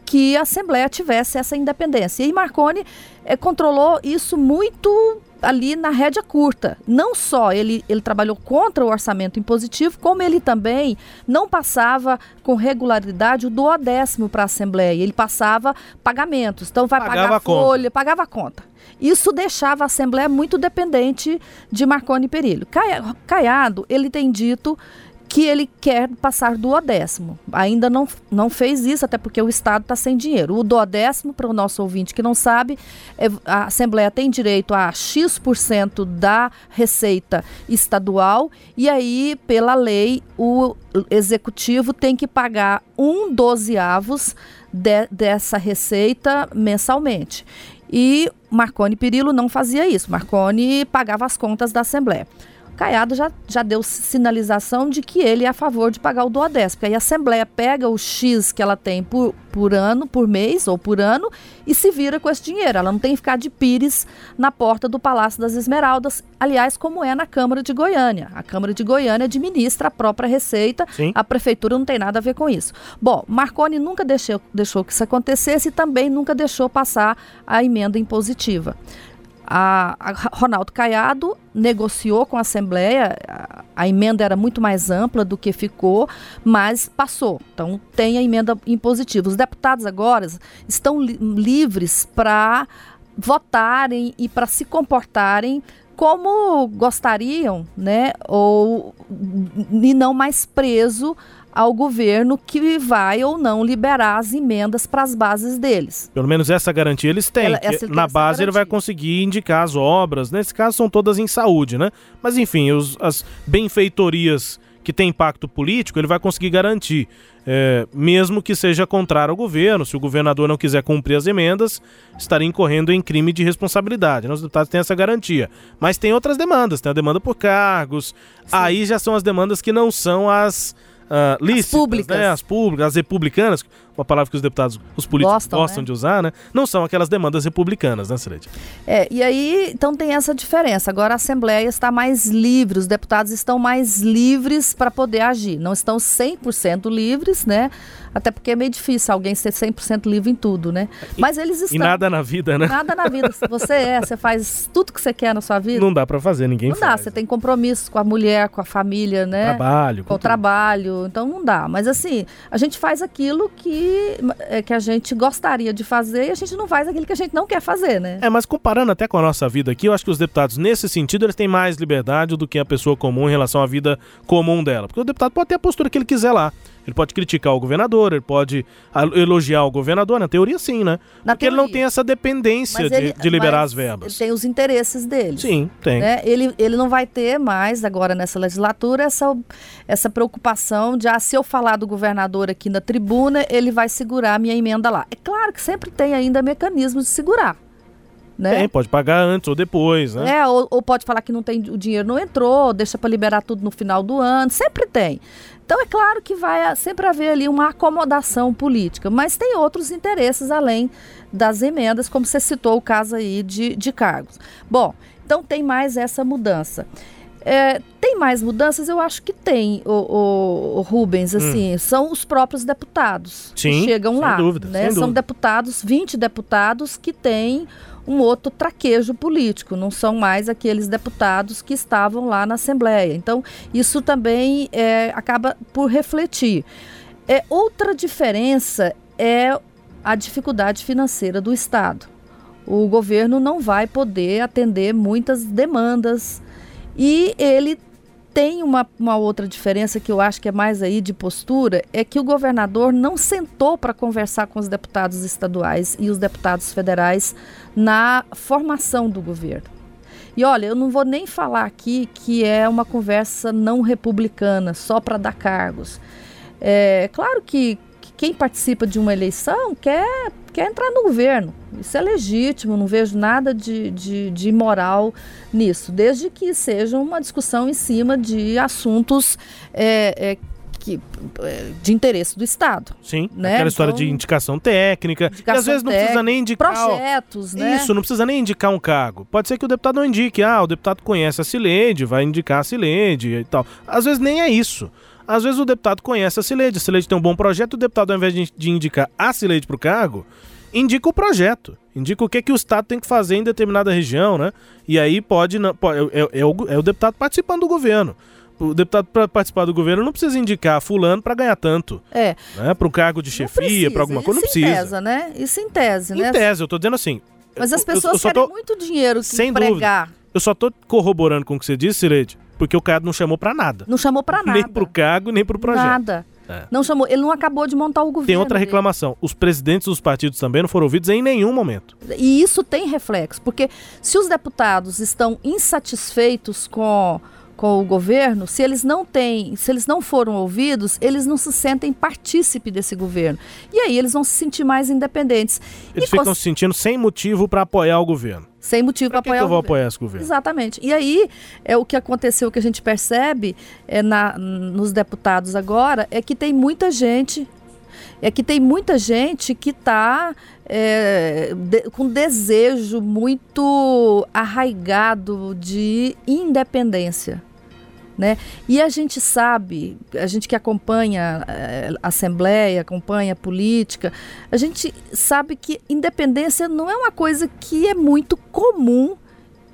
que 0.05 0.37
a 0.37 0.43
Assembleia 0.43 0.89
tivesse 0.89 1.39
essa 1.39 1.57
independência. 1.57 2.25
E 2.25 2.33
Marconi 2.33 2.85
é, 3.25 3.37
controlou 3.37 4.01
isso 4.03 4.37
muito 4.37 5.21
ali 5.43 5.77
na 5.77 5.91
rédea 5.91 6.23
curta. 6.23 6.77
Não 6.87 7.15
só 7.15 7.53
ele, 7.53 7.85
ele 7.89 8.01
trabalhou 8.01 8.37
contra 8.37 8.85
o 8.85 8.89
orçamento 8.89 9.39
impositivo, 9.39 9.99
como 9.99 10.23
ele 10.23 10.41
também 10.41 10.97
não 11.27 11.49
passava 11.49 12.19
com 12.43 12.55
regularidade 12.55 13.47
o 13.47 13.51
duodécimo 13.51 14.29
para 14.29 14.43
a 14.43 14.45
Assembleia. 14.45 15.03
Ele 15.03 15.13
passava 15.13 15.75
pagamentos. 16.03 16.71
Então 16.71 16.87
vai 16.87 17.01
pagava 17.01 17.29
pagar 17.29 17.41
folha, 17.41 17.83
conta. 17.85 17.91
pagava 17.91 18.23
a 18.23 18.27
conta. 18.27 18.71
Isso 19.01 19.33
deixava 19.33 19.85
a 19.85 19.87
Assembleia 19.87 20.29
muito 20.29 20.59
dependente 20.59 21.41
de 21.71 21.87
Marconi 21.87 22.29
Perillo. 22.29 22.67
Caiado, 23.27 23.87
ele 23.89 24.11
tem 24.11 24.31
dito 24.31 24.79
que 25.31 25.47
ele 25.47 25.71
quer 25.81 26.09
passar 26.09 26.59
do 26.59 26.81
décimo. 26.81 27.39
Ainda 27.53 27.89
não, 27.89 28.07
não 28.29 28.51
fez 28.51 28.85
isso, 28.85 29.05
até 29.05 29.17
porque 29.17 29.41
o 29.41 29.49
Estado 29.49 29.83
está 29.83 29.95
sem 29.95 30.17
dinheiro. 30.17 30.57
O 30.57 30.65
décimo, 30.85 31.33
para 31.33 31.47
o 31.47 31.53
nosso 31.53 31.81
ouvinte 31.83 32.13
que 32.13 32.21
não 32.21 32.35
sabe, 32.35 32.77
é, 33.17 33.27
a 33.45 33.67
Assembleia 33.67 34.11
tem 34.11 34.29
direito 34.29 34.75
a 34.75 34.91
X% 34.91 36.05
da 36.05 36.51
receita 36.69 37.45
estadual 37.69 38.51
e 38.77 38.89
aí, 38.89 39.39
pela 39.47 39.77
lei, 39.77 40.21
o 40.37 40.75
Executivo 41.09 41.93
tem 41.95 42.17
que 42.17 42.27
pagar 42.27 42.83
um 42.99 43.33
dozeavos 43.33 44.35
de, 44.73 45.07
dessa 45.13 45.57
receita 45.57 46.49
mensalmente. 46.53 47.47
E 47.89 48.29
Marconi 48.51 48.97
Perillo 48.97 49.33
não 49.33 49.49
fazia 49.49 49.87
isso. 49.87 50.11
Marconi 50.11 50.85
pagava 50.87 51.25
as 51.25 51.37
contas 51.37 51.71
da 51.71 51.83
Assembleia. 51.83 52.27
Caiado 52.81 53.15
já, 53.15 53.31
já 53.47 53.63
deu 53.63 53.83
sinalização 53.83 54.89
de 54.89 55.03
que 55.03 55.19
ele 55.21 55.45
é 55.45 55.49
a 55.49 55.53
favor 55.53 55.91
de 55.91 56.01
pagar 56.01 56.25
o 56.25 56.31
duodécimo. 56.31 56.81
Aí 56.87 56.95
a 56.95 56.97
Assembleia 56.97 57.45
pega 57.45 57.87
o 57.91 57.99
X 57.99 58.53
que 58.53 58.63
ela 58.63 58.75
tem 58.75 59.03
por, 59.05 59.35
por 59.53 59.75
ano, 59.75 60.07
por 60.07 60.27
mês 60.27 60.67
ou 60.67 60.79
por 60.79 60.99
ano 60.99 61.31
e 61.67 61.75
se 61.75 61.91
vira 61.91 62.19
com 62.19 62.31
esse 62.31 62.43
dinheiro. 62.43 62.79
Ela 62.79 62.91
não 62.91 62.99
tem 62.99 63.11
que 63.11 63.19
ficar 63.19 63.37
de 63.37 63.51
pires 63.51 64.07
na 64.39 64.51
porta 64.51 64.89
do 64.89 64.99
Palácio 64.99 65.39
das 65.39 65.53
Esmeraldas, 65.57 66.25
aliás, 66.39 66.79
como 66.79 67.05
é 67.05 67.15
na 67.15 67.27
Câmara 67.27 67.63
de 67.63 67.75
Goiânia. 67.75 68.31
A 68.35 68.43
Câmara 68.43 68.73
de 68.73 68.83
Goiânia 68.83 69.27
administra 69.27 69.89
a 69.89 69.91
própria 69.91 70.27
receita, 70.27 70.87
Sim. 70.91 71.13
a 71.15 71.23
Prefeitura 71.23 71.77
não 71.77 71.85
tem 71.85 71.99
nada 71.99 72.19
a 72.19 72.23
ver 72.23 72.33
com 72.33 72.49
isso. 72.49 72.73
Bom, 72.99 73.23
Marconi 73.29 73.79
nunca 73.79 74.07
deixou, 74.07 74.41
deixou 74.55 74.83
que 74.83 74.95
isso 74.95 75.05
acontecesse 75.05 75.69
e 75.69 75.71
também 75.71 76.09
nunca 76.09 76.35
deixou 76.35 76.67
passar 76.67 77.15
a 77.47 77.63
emenda 77.63 77.99
impositiva. 77.99 78.75
A, 79.53 79.97
a, 79.99 80.13
Ronaldo 80.33 80.73
Caiado 80.73 81.37
negociou 81.53 82.25
com 82.25 82.37
a 82.37 82.43
Assembleia, 82.43 83.17
a, 83.27 83.65
a, 83.75 83.89
emenda 83.89 84.25
era 84.25 84.37
muito 84.37 84.61
mais 84.61 84.93
ampla 84.93 85.25
do 85.25 85.37
que 85.37 85.53
ficou, 85.53 86.09
mas 86.45 86.89
passou. 86.89 87.41
Então 87.53 87.81
tem 87.97 88.17
a 88.17 88.23
emenda 88.23 88.57
impositiva. 88.65 89.29
Os 89.29 89.35
deputados 89.35 89.85
agora 89.85 90.29
estão 90.69 91.03
li 91.03 91.19
livres 91.21 92.09
para 92.15 92.69
votarem 93.19 94.15
e 94.17 94.29
para 94.29 94.47
se 94.47 94.65
comportarem 94.65 95.61
como 95.97 96.67
gostariam, 96.69 97.67
né? 97.77 98.13
Ou 98.29 98.95
e 99.83 99.93
não 99.93 100.15
mais 100.15 100.47
preso 100.47 101.17
ao 101.53 101.73
governo 101.75 102.39
que 102.39 102.79
vai 102.79 103.25
ou 103.25 103.37
não 103.37 103.65
liberar 103.65 104.19
as 104.19 104.33
emendas 104.33 104.87
para 104.87 105.03
as 105.03 105.15
bases 105.15 105.59
deles. 105.59 106.11
Pelo 106.15 106.29
menos 106.29 106.51
essa 106.51 106.73
garantia 106.73 107.11
eles 107.11 107.29
têm. 107.31 107.47
Ela, 107.47 107.61
na 107.89 108.07
base 108.07 108.43
ele 108.43 108.53
vai 108.53 108.65
conseguir 108.65 109.23
indicar 109.23 109.65
as 109.65 109.75
obras. 109.75 110.31
Nesse 110.31 110.55
caso 110.55 110.77
são 110.77 110.89
todas 110.89 111.19
em 111.19 111.27
saúde, 111.27 111.77
né? 111.77 111.91
Mas 112.23 112.37
enfim, 112.37 112.71
os, 112.73 112.97
as 113.01 113.25
benfeitorias 113.47 114.61
que 114.83 114.93
têm 114.93 115.11
impacto 115.11 115.47
político 115.47 115.99
ele 115.99 116.07
vai 116.07 116.19
conseguir 116.19 116.51
garantir. 116.51 117.09
É, 117.47 117.87
mesmo 117.93 118.43
que 118.43 118.55
seja 118.55 118.87
contrário 118.87 119.33
ao 119.33 119.37
governo, 119.37 119.85
se 119.85 119.97
o 119.97 120.01
governador 120.01 120.47
não 120.49 120.57
quiser 120.57 120.83
cumprir 120.83 121.17
as 121.17 121.27
emendas, 121.27 121.81
estaria 122.19 122.47
incorrendo 122.47 122.93
em 122.93 123.01
crime 123.01 123.33
de 123.33 123.43
responsabilidade. 123.43 124.29
Os 124.29 124.43
deputados 124.43 124.69
têm 124.69 124.81
essa 124.81 124.95
garantia. 124.95 125.51
Mas 125.79 125.97
tem 125.97 126.13
outras 126.13 126.37
demandas, 126.37 126.81
tem 126.81 126.91
a 126.91 126.93
demanda 126.93 127.19
por 127.19 127.35
cargos, 127.35 128.15
Sim. 128.45 128.49
aí 128.53 128.85
já 128.85 128.99
são 128.99 129.15
as 129.15 129.23
demandas 129.23 129.63
que 129.63 129.73
não 129.73 129.91
são 129.91 130.29
as 130.29 130.77
uh, 131.11 131.45
lícitas, 131.45 131.75
as 131.75 131.81
públicas. 131.81 132.17
Né? 132.17 132.29
as 132.29 132.43
públicas, 132.43 132.87
as 132.87 132.95
republicanas, 132.95 133.65
uma 133.97 134.05
palavra 134.05 134.31
que 134.31 134.37
os 134.37 134.43
deputados, 134.43 134.81
os 134.97 135.07
políticos 135.07 135.35
gostam, 135.35 135.59
gostam 135.59 135.83
né? 135.83 135.87
de 135.87 135.93
usar, 135.93 136.23
né? 136.23 136.33
Não 136.53 136.67
são 136.67 136.85
aquelas 136.85 137.09
demandas 137.09 137.45
republicanas, 137.45 138.09
né, 138.09 138.17
Sirete? 138.17 138.49
É, 138.87 139.07
e 139.11 139.23
aí, 139.23 139.71
então 139.73 139.95
tem 139.95 140.15
essa 140.15 140.35
diferença. 140.35 140.91
Agora 140.91 141.15
a 141.15 141.17
Assembleia 141.17 141.69
está 141.69 141.91
mais 141.91 142.27
livre, 142.27 142.79
os 142.79 142.87
deputados 142.87 143.33
estão 143.33 143.59
mais 143.59 144.01
livres 144.01 144.73
para 144.73 144.91
poder 144.91 145.21
agir. 145.21 145.59
Não 145.59 145.73
estão 145.73 145.97
100% 145.99 146.91
livres, 146.91 147.45
né? 147.45 147.71
Até 148.15 148.31
porque 148.31 148.51
é 148.51 148.57
meio 148.57 148.71
difícil 148.71 149.15
alguém 149.15 149.35
ser 149.35 149.53
100% 149.53 150.07
livre 150.07 150.31
em 150.31 150.35
tudo, 150.35 150.73
né? 150.73 150.89
Mas 151.17 151.39
eles 151.39 151.61
estão. 151.63 151.77
E 151.77 151.79
nada 151.79 152.11
na 152.11 152.23
vida, 152.23 152.59
né? 152.59 152.67
Nada 152.67 152.95
na 152.95 153.09
vida. 153.09 153.31
Você 153.49 153.73
é, 153.73 154.01
você 154.01 154.17
faz 154.17 154.69
tudo 154.73 154.93
que 154.93 155.01
você 155.01 155.13
quer 155.13 155.35
na 155.35 155.41
sua 155.41 155.59
vida. 155.59 155.81
Não 155.81 155.93
dá 155.93 156.07
para 156.07 156.21
fazer, 156.21 156.49
ninguém 156.49 156.71
não 156.71 156.77
faz. 156.77 156.91
Não 156.91 156.97
dá, 156.97 157.03
você 157.03 157.11
tem 157.11 157.27
compromissos 157.27 157.89
com 157.89 157.99
a 157.99 158.05
mulher, 158.05 158.49
com 158.49 158.61
a 158.61 158.65
família, 158.65 159.27
né? 159.27 159.47
Trabalho. 159.55 160.05
Com, 160.05 160.09
com 160.09 160.15
o 160.15 160.19
tudo. 160.19 160.23
trabalho. 160.23 161.07
Então 161.07 161.27
não 161.27 161.45
dá. 161.45 161.69
Mas 161.69 161.87
assim, 161.87 162.27
a 162.51 162.57
gente 162.57 162.79
faz 162.79 163.03
aquilo 163.03 163.51
que, 163.81 164.17
é, 164.41 164.63
que 164.63 164.75
a 164.75 164.79
gente 164.79 165.15
gostaria 165.15 165.73
de 165.73 165.83
fazer 165.83 166.27
e 166.27 166.31
a 166.31 166.35
gente 166.35 166.55
não 166.55 166.69
faz 166.69 166.87
aquilo 166.87 167.07
que 167.07 167.13
a 167.13 167.17
gente 167.17 167.35
não 167.35 167.47
quer 167.47 167.63
fazer, 167.63 167.99
né? 167.99 168.19
É, 168.21 168.29
mas 168.29 168.45
comparando 168.45 168.93
até 168.93 169.09
com 169.09 169.17
a 169.17 169.23
nossa 169.23 169.49
vida 169.49 169.73
aqui, 169.73 169.87
eu 169.87 169.95
acho 169.95 170.05
que 170.05 170.11
os 170.11 170.19
deputados, 170.19 170.59
nesse 170.59 170.87
sentido, 170.87 171.25
eles 171.25 171.35
têm 171.35 171.49
mais 171.49 171.77
liberdade 171.77 172.37
do 172.37 172.47
que 172.47 172.59
a 172.59 172.65
pessoa 172.65 172.95
comum 172.95 173.27
em 173.27 173.31
relação 173.31 173.63
à 173.63 173.67
vida 173.67 173.99
comum 174.27 174.63
dela. 174.63 174.87
Porque 174.87 175.01
o 175.01 175.05
deputado 175.05 175.33
pode 175.33 175.49
ter 175.49 175.55
a 175.55 175.59
postura 175.59 175.89
que 175.89 175.97
ele 175.97 176.05
quiser 176.05 176.33
lá. 176.33 176.53
Ele 176.91 176.95
pode 176.95 177.15
criticar 177.15 177.55
o 177.55 177.61
governador, 177.61 178.13
ele 178.13 178.21
pode 178.21 178.67
elogiar 179.15 179.63
o 179.63 179.71
governador, 179.71 180.19
na 180.19 180.27
teoria 180.27 180.59
sim, 180.59 180.83
né? 180.83 180.99
Na 181.25 181.35
Porque 181.35 181.47
teoria. 181.47 181.49
ele 181.49 181.57
não 181.57 181.73
tem 181.73 181.85
essa 181.85 182.03
dependência 182.03 182.91
de, 182.91 183.13
de, 183.13 183.31
liberar 183.31 183.63
as 183.63 183.73
verbas. 183.73 184.13
Ele 184.13 184.19
tem 184.19 184.35
os 184.35 184.45
interesses 184.45 185.07
dele. 185.07 185.39
Sim, 185.39 185.71
tem. 185.81 186.01
Né? 186.01 186.21
Ele, 186.25 186.53
ele 186.59 186.77
não 186.77 186.89
vai 186.89 187.07
ter 187.07 187.39
mais, 187.39 187.85
agora 187.85 188.13
nessa 188.13 188.41
legislatura, 188.41 189.05
essa, 189.05 189.37
essa 189.87 190.11
preocupação 190.11 190.97
de, 190.97 191.07
ah, 191.07 191.21
se 191.21 191.37
eu 191.37 191.45
falar 191.45 191.77
do 191.77 191.87
governador 191.87 192.51
aqui 192.51 192.69
na 192.69 192.81
tribuna, 192.81 193.47
ele 193.49 193.71
vai 193.71 193.89
segurar 193.89 194.35
a 194.35 194.39
minha 194.39 194.57
emenda 194.57 194.91
lá. 194.91 195.07
É 195.13 195.17
claro 195.23 195.53
que 195.53 195.61
sempre 195.61 195.93
tem 195.93 196.13
ainda 196.13 196.43
mecanismo 196.43 197.01
de 197.01 197.07
segurar. 197.07 197.57
Né? 198.41 198.61
Tem, 198.61 198.69
pode 198.71 198.89
pagar 198.89 199.21
antes 199.21 199.49
ou 199.49 199.55
depois, 199.55 200.15
né? 200.15 200.39
É, 200.39 200.49
ou, 200.49 200.67
ou 200.71 200.81
pode 200.81 201.05
falar 201.05 201.21
que 201.21 201.31
não 201.31 201.43
tem, 201.43 201.61
o 201.69 201.77
dinheiro 201.77 202.09
não 202.09 202.19
entrou, 202.19 202.73
deixa 202.73 202.97
para 202.97 203.11
liberar 203.11 203.43
tudo 203.43 203.63
no 203.63 203.71
final 203.71 204.03
do 204.03 204.19
ano, 204.19 204.51
sempre 204.51 204.87
tem. 204.87 205.21
Então 205.63 205.79
é 205.83 205.85
claro 205.85 206.23
que 206.23 206.35
vai 206.35 206.75
sempre 206.75 207.07
haver 207.07 207.33
ali 207.33 207.47
uma 207.47 207.69
acomodação 207.69 208.55
política, 208.55 209.11
mas 209.11 209.37
tem 209.37 209.59
outros 209.59 209.91
interesses 209.91 210.51
além 210.51 210.91
das 211.31 211.61
emendas, 211.61 212.09
como 212.09 212.25
você 212.25 212.41
citou 212.41 212.79
o 212.79 212.81
caso 212.81 213.15
aí 213.15 213.43
de, 213.43 213.77
de 213.77 213.93
cargos. 213.93 214.41
Bom, 214.71 214.95
então 215.23 215.43
tem 215.43 215.63
mais 215.63 215.99
essa 215.99 216.25
mudança. 216.25 216.87
É, 217.43 217.81
tem 218.01 218.19
mais 218.19 218.43
mudanças? 218.43 218.89
Eu 218.89 218.99
acho 219.01 219.23
que 219.23 219.35
tem, 219.35 219.83
o, 219.85 220.79
o, 220.79 220.81
Rubens, 220.81 221.35
assim, 221.35 221.75
hum. 221.75 221.79
são 221.79 222.11
os 222.11 222.25
próprios 222.25 222.65
deputados 222.65 223.53
Sim, 223.55 223.71
que 223.71 223.85
chegam 223.85 224.19
lá. 224.19 224.37
Dúvida, 224.37 224.69
né? 224.69 224.91
São 224.91 225.03
dúvida. 225.03 225.21
deputados, 225.21 225.83
20 225.85 226.17
deputados 226.17 226.97
que 226.97 227.13
têm 227.13 227.69
um 228.11 228.19
outro 228.19 228.51
traquejo 228.51 229.15
político, 229.15 229.77
não 229.77 229.91
são 229.91 230.17
mais 230.17 230.49
aqueles 230.49 230.89
deputados 230.89 231.63
que 231.63 231.73
estavam 231.73 232.27
lá 232.27 232.45
na 232.45 232.57
Assembleia. 232.57 233.15
Então, 233.15 233.45
isso 233.73 234.03
também 234.03 234.69
é, 234.73 235.13
acaba 235.15 235.57
por 235.73 235.87
refletir. 235.87 236.65
É, 237.29 237.45
outra 237.49 237.95
diferença 237.95 238.93
é 239.17 239.57
a 240.03 240.15
dificuldade 240.17 240.85
financeira 240.85 241.41
do 241.41 241.53
Estado. 241.53 242.07
O 242.67 242.89
governo 242.89 243.39
não 243.39 243.61
vai 243.61 243.87
poder 243.87 244.41
atender 244.41 244.93
muitas 244.93 245.45
demandas 245.45 246.43
e 246.97 247.33
ele 247.39 247.79
tem 248.33 248.63
uma, 248.63 248.87
uma 248.99 249.17
outra 249.17 249.47
diferença 249.47 249.99
que 249.99 250.11
eu 250.11 250.21
acho 250.21 250.41
que 250.41 250.49
é 250.49 250.53
mais 250.53 250.83
aí 250.83 251.01
de 251.01 251.13
postura, 251.13 251.83
é 251.93 252.05
que 252.05 252.19
o 252.19 252.25
governador 252.25 252.93
não 252.93 253.17
sentou 253.17 253.77
para 253.77 253.93
conversar 253.93 254.47
com 254.47 254.59
os 254.59 254.69
deputados 254.69 255.25
estaduais 255.25 255.97
e 255.99 256.11
os 256.11 256.19
deputados 256.19 256.73
federais 256.73 257.35
na 257.75 258.25
formação 258.33 259.11
do 259.11 259.21
governo. 259.21 259.69
E 260.37 260.45
olha, 260.45 260.67
eu 260.67 260.75
não 260.75 260.91
vou 260.91 261.05
nem 261.05 261.27
falar 261.27 261.65
aqui 261.65 262.09
que 262.15 262.45
é 262.45 262.69
uma 262.69 262.85
conversa 262.85 263.53
não 263.53 263.81
republicana, 263.81 264.75
só 264.75 265.01
para 265.01 265.17
dar 265.17 265.35
cargos. 265.35 266.01
É 266.61 267.11
claro 267.13 267.43
que, 267.43 267.79
quem 268.21 268.35
participa 268.35 268.87
de 268.87 268.99
uma 268.99 269.15
eleição 269.15 269.75
quer 269.75 270.31
quer 270.53 270.69
entrar 270.69 270.91
no 270.91 271.05
governo. 271.05 271.55
Isso 271.81 271.97
é 271.97 272.03
legítimo, 272.03 272.77
não 272.77 272.87
vejo 272.87 273.17
nada 273.17 273.55
de, 273.55 273.91
de, 273.93 274.31
de 274.31 274.49
imoral 274.51 275.15
nisso, 275.51 275.91
desde 275.91 276.29
que 276.29 276.53
seja 276.53 276.99
uma 276.99 277.19
discussão 277.19 277.67
em 277.67 277.73
cima 277.73 278.19
de 278.19 278.59
assuntos 278.59 279.39
é, 279.73 280.33
é, 280.33 280.39
que, 280.79 281.01
é, 281.41 281.71
de 281.83 281.95
interesse 281.95 282.37
do 282.37 282.45
Estado. 282.45 282.95
Sim, 283.03 283.31
né? 283.35 283.55
aquela 283.55 283.69
história 283.71 283.91
Então, 283.93 284.05
de 284.05 284.11
indicação 284.11 284.59
técnica. 284.59 285.27
indicação 285.33 285.55
e 285.55 285.59
às 285.59 285.65
vezes 285.65 285.83
não 285.83 285.91
precisa 285.91 286.23
nem 286.23 286.41
indicar. 286.41 286.75
Projetos, 286.75 287.55
né? 287.55 287.77
Isso, 287.77 287.95
não 287.95 288.03
precisa 288.03 288.27
nem 288.27 288.41
indicar 288.41 288.71
um 288.71 288.79
cargo. 288.79 289.27
Pode 289.31 289.49
ser 289.49 289.57
que 289.57 289.65
o 289.65 289.69
deputado 289.69 289.97
não 289.97 290.05
indique. 290.05 290.43
Ah, 290.43 290.63
o 290.63 290.67
deputado 290.67 291.03
conhece 291.03 291.41
a 291.41 291.45
Cileide, 291.45 292.05
vai 292.05 292.25
indicar 292.25 292.61
a 292.61 292.65
Cileide 292.65 293.37
e 293.37 293.45
tal. 293.45 293.65
Às 293.87 294.05
vezes 294.05 294.19
nem 294.19 294.43
é 294.43 294.51
isso. 294.51 294.91
Às 295.37 295.45
vezes 295.45 295.61
o 295.61 295.65
deputado 295.65 296.03
conhece 296.03 296.41
a 296.41 296.43
Cileide, 296.43 296.79
a 296.79 296.81
Cileide 296.81 297.07
tem 297.09 297.17
um 297.17 297.21
bom 297.21 297.37
projeto, 297.37 297.75
o 297.75 297.77
deputado, 297.77 298.11
ao 298.11 298.17
invés 298.17 298.35
de, 298.35 298.71
indicar 298.71 299.09
a 299.19 299.33
Cileide 299.33 299.67
para 299.67 299.77
o 299.77 299.79
cargo, 299.79 300.27
indica 300.75 301.09
o 301.09 301.13
projeto. 301.13 301.77
Indica 301.95 302.25
o 302.25 302.29
que, 302.29 302.41
que 302.43 302.53
o 302.53 302.55
Estado 302.57 302.85
tem 302.87 302.99
que 303.01 303.07
fazer 303.07 303.37
em 303.37 303.43
determinada 303.43 303.93
região, 303.93 304.39
né? 304.39 304.53
E 304.87 304.99
aí 304.99 305.21
pode. 305.21 305.59
pode- 305.81 306.11
é, 306.13 306.21
é- 306.21 306.41
é 306.41 306.45
o, 306.45 306.55
é 306.69 306.79
o 306.79 306.83
deputado 306.83 307.15
participando 307.15 307.61
do 307.61 307.69
governo. 307.69 308.15
O 308.59 308.75
deputado, 308.75 309.07
para 309.07 309.27
participar 309.27 309.65
do 309.65 309.73
governo, 309.75 310.05
não 310.05 310.13
precisa 310.13 310.39
indicar 310.39 310.81
fulano 310.83 311.23
para 311.23 311.35
ganhar 311.35 311.57
tanto. 311.57 312.01
É. 312.13 312.37
Né? 312.57 312.75
Para 312.75 312.87
um 312.87 312.91
cargo 312.91 313.23
de 313.23 313.31
chefia, 313.31 313.55
precisa. 313.63 313.91
para 313.91 314.03
alguma 314.03 314.23
coisa, 314.23 314.39
não 314.41 314.47
Isso 314.47 314.59
em 314.59 314.63
precisa. 314.63 314.83
tese, 314.83 315.01
né? 315.01 315.33
Isso 315.37 315.61
em 315.61 315.71
tese, 315.71 316.13
Em 316.13 316.17
né? 316.23 316.31
tese, 316.33 316.63
eu 316.63 316.69
tô 316.69 316.79
dizendo 316.79 316.95
assim. 316.95 317.21
Mas 317.59 317.73
as 317.73 317.81
eu- 317.81 317.89
eu- 317.89 317.95
pessoas 317.95 318.13
eu 318.15 318.19
só 318.19 318.29
querem 318.29 318.47
tô- 318.47 318.53
muito 318.53 318.77
dinheiro 318.79 319.21
que 319.21 319.27
Sem 319.27 319.49
empregar. 319.51 320.11
Eu 320.35 320.41
só 320.41 320.55
tô 320.55 320.71
corroborando 320.87 321.45
com 321.47 321.57
o 321.57 321.59
que 321.59 321.65
você 321.67 321.77
disse, 321.77 322.01
Cileide, 322.01 322.39
porque 322.61 322.77
o 322.77 322.81
Caiado 322.81 323.05
não 323.05 323.13
chamou 323.13 323.37
para 323.37 323.53
nada. 323.53 323.85
Não 323.89 323.97
chamou 323.99 324.23
pra 324.23 324.39
nada. 324.45 324.53
Nem 324.53 324.69
pro 324.69 324.87
cargo, 324.87 325.33
nem 325.33 325.45
pro 325.45 325.59
projeto. 325.59 325.85
Nada. 325.85 326.27
É. 326.49 326.65
Não 326.71 326.83
chamou. 326.83 327.07
Ele 327.09 327.23
não 327.23 327.31
acabou 327.33 327.67
de 327.67 327.75
montar 327.75 328.03
o 328.03 328.07
governo. 328.13 328.27
Tem 328.27 328.37
outra 328.37 328.59
dele. 328.59 328.67
reclamação. 328.67 329.17
Os 329.21 329.33
presidentes 329.33 329.87
dos 329.87 330.01
partidos 330.01 330.39
também 330.39 330.63
não 330.63 330.69
foram 330.69 330.85
ouvidos 330.85 331.09
em 331.09 331.23
nenhum 331.23 331.53
momento. 331.53 331.97
E 332.19 332.43
isso 332.43 332.63
tem 332.63 332.87
reflexo, 332.89 333.41
porque 333.43 333.69
se 334.03 334.19
os 334.19 334.29
deputados 334.29 334.99
estão 334.99 335.39
insatisfeitos 335.45 336.67
com, 336.67 337.21
com 337.57 337.81
o 337.81 337.85
governo, 337.85 338.47
se 338.47 338.63
eles 338.63 338.83
não 338.85 339.05
têm, 339.05 339.55
se 339.57 339.71
eles 339.71 339.87
não 339.87 340.01
foram 340.03 340.35
ouvidos, 340.35 340.99
eles 341.01 341.25
não 341.25 341.37
se 341.37 341.53
sentem 341.53 341.93
partícipe 341.93 342.71
desse 342.71 342.95
governo. 342.97 343.39
E 343.73 343.79
aí 343.81 343.97
eles 343.99 344.13
vão 344.13 344.25
se 344.25 344.33
sentir 344.33 344.65
mais 344.65 344.91
independentes. 344.91 345.61
Eles 345.95 346.09
e 346.09 346.11
ficam 346.11 346.25
cons- 346.27 346.39
se 346.39 346.43
sentindo 346.45 346.75
sem 346.75 346.99
motivo 346.99 347.49
para 347.49 347.63
apoiar 347.63 348.01
o 348.01 348.05
governo. 348.07 348.47
Sem 348.61 348.83
motivo 348.83 349.11
para 349.11 349.21
que, 349.21 349.25
que 349.25 349.29
apoiar 349.31 349.41
eu 349.41 349.47
o 349.47 349.49
vou 349.49 349.59
governo. 349.59 349.75
apoiar 349.75 349.89
esse 349.89 349.99
governo? 349.99 350.25
Exatamente. 350.25 350.81
E 350.83 350.93
aí, 350.93 351.29
é 351.65 351.77
o 351.77 351.85
que 351.85 351.97
aconteceu, 351.97 352.51
que 352.51 352.59
a 352.59 352.63
gente 352.63 352.83
percebe 352.83 353.57
é 353.89 354.03
na, 354.03 354.37
nos 354.39 354.93
deputados 354.93 355.57
agora, 355.57 356.07
é 356.11 356.21
que 356.21 356.35
tem 356.35 356.53
muita 356.53 356.91
gente, 356.91 357.49
é 358.21 358.31
que 358.31 358.43
tem 358.43 358.61
muita 358.61 358.99
gente 358.99 359.55
que 359.55 359.71
está 359.71 360.35
com 361.93 362.09
desejo 362.09 363.01
muito 363.01 364.27
arraigado 364.33 365.57
de 365.59 366.17
independência. 366.27 367.43
Né? 368.21 368.37
E 368.69 368.83
a 368.83 368.91
gente 368.91 369.19
sabe, 369.19 369.97
a 370.15 370.27
gente 370.27 370.47
que 370.47 370.55
acompanha 370.55 371.43
eh, 371.49 371.91
a 372.03 372.09
Assembleia, 372.09 372.83
acompanha 372.83 373.33
a 373.33 373.37
política, 373.37 374.13
a 374.53 374.59
gente 374.59 374.93
sabe 375.11 375.57
que 375.57 375.81
independência 375.89 376.69
não 376.69 376.91
é 376.91 376.95
uma 376.95 377.11
coisa 377.11 377.49
que 377.49 377.89
é 377.89 377.95
muito 377.95 378.37
comum 378.37 379.17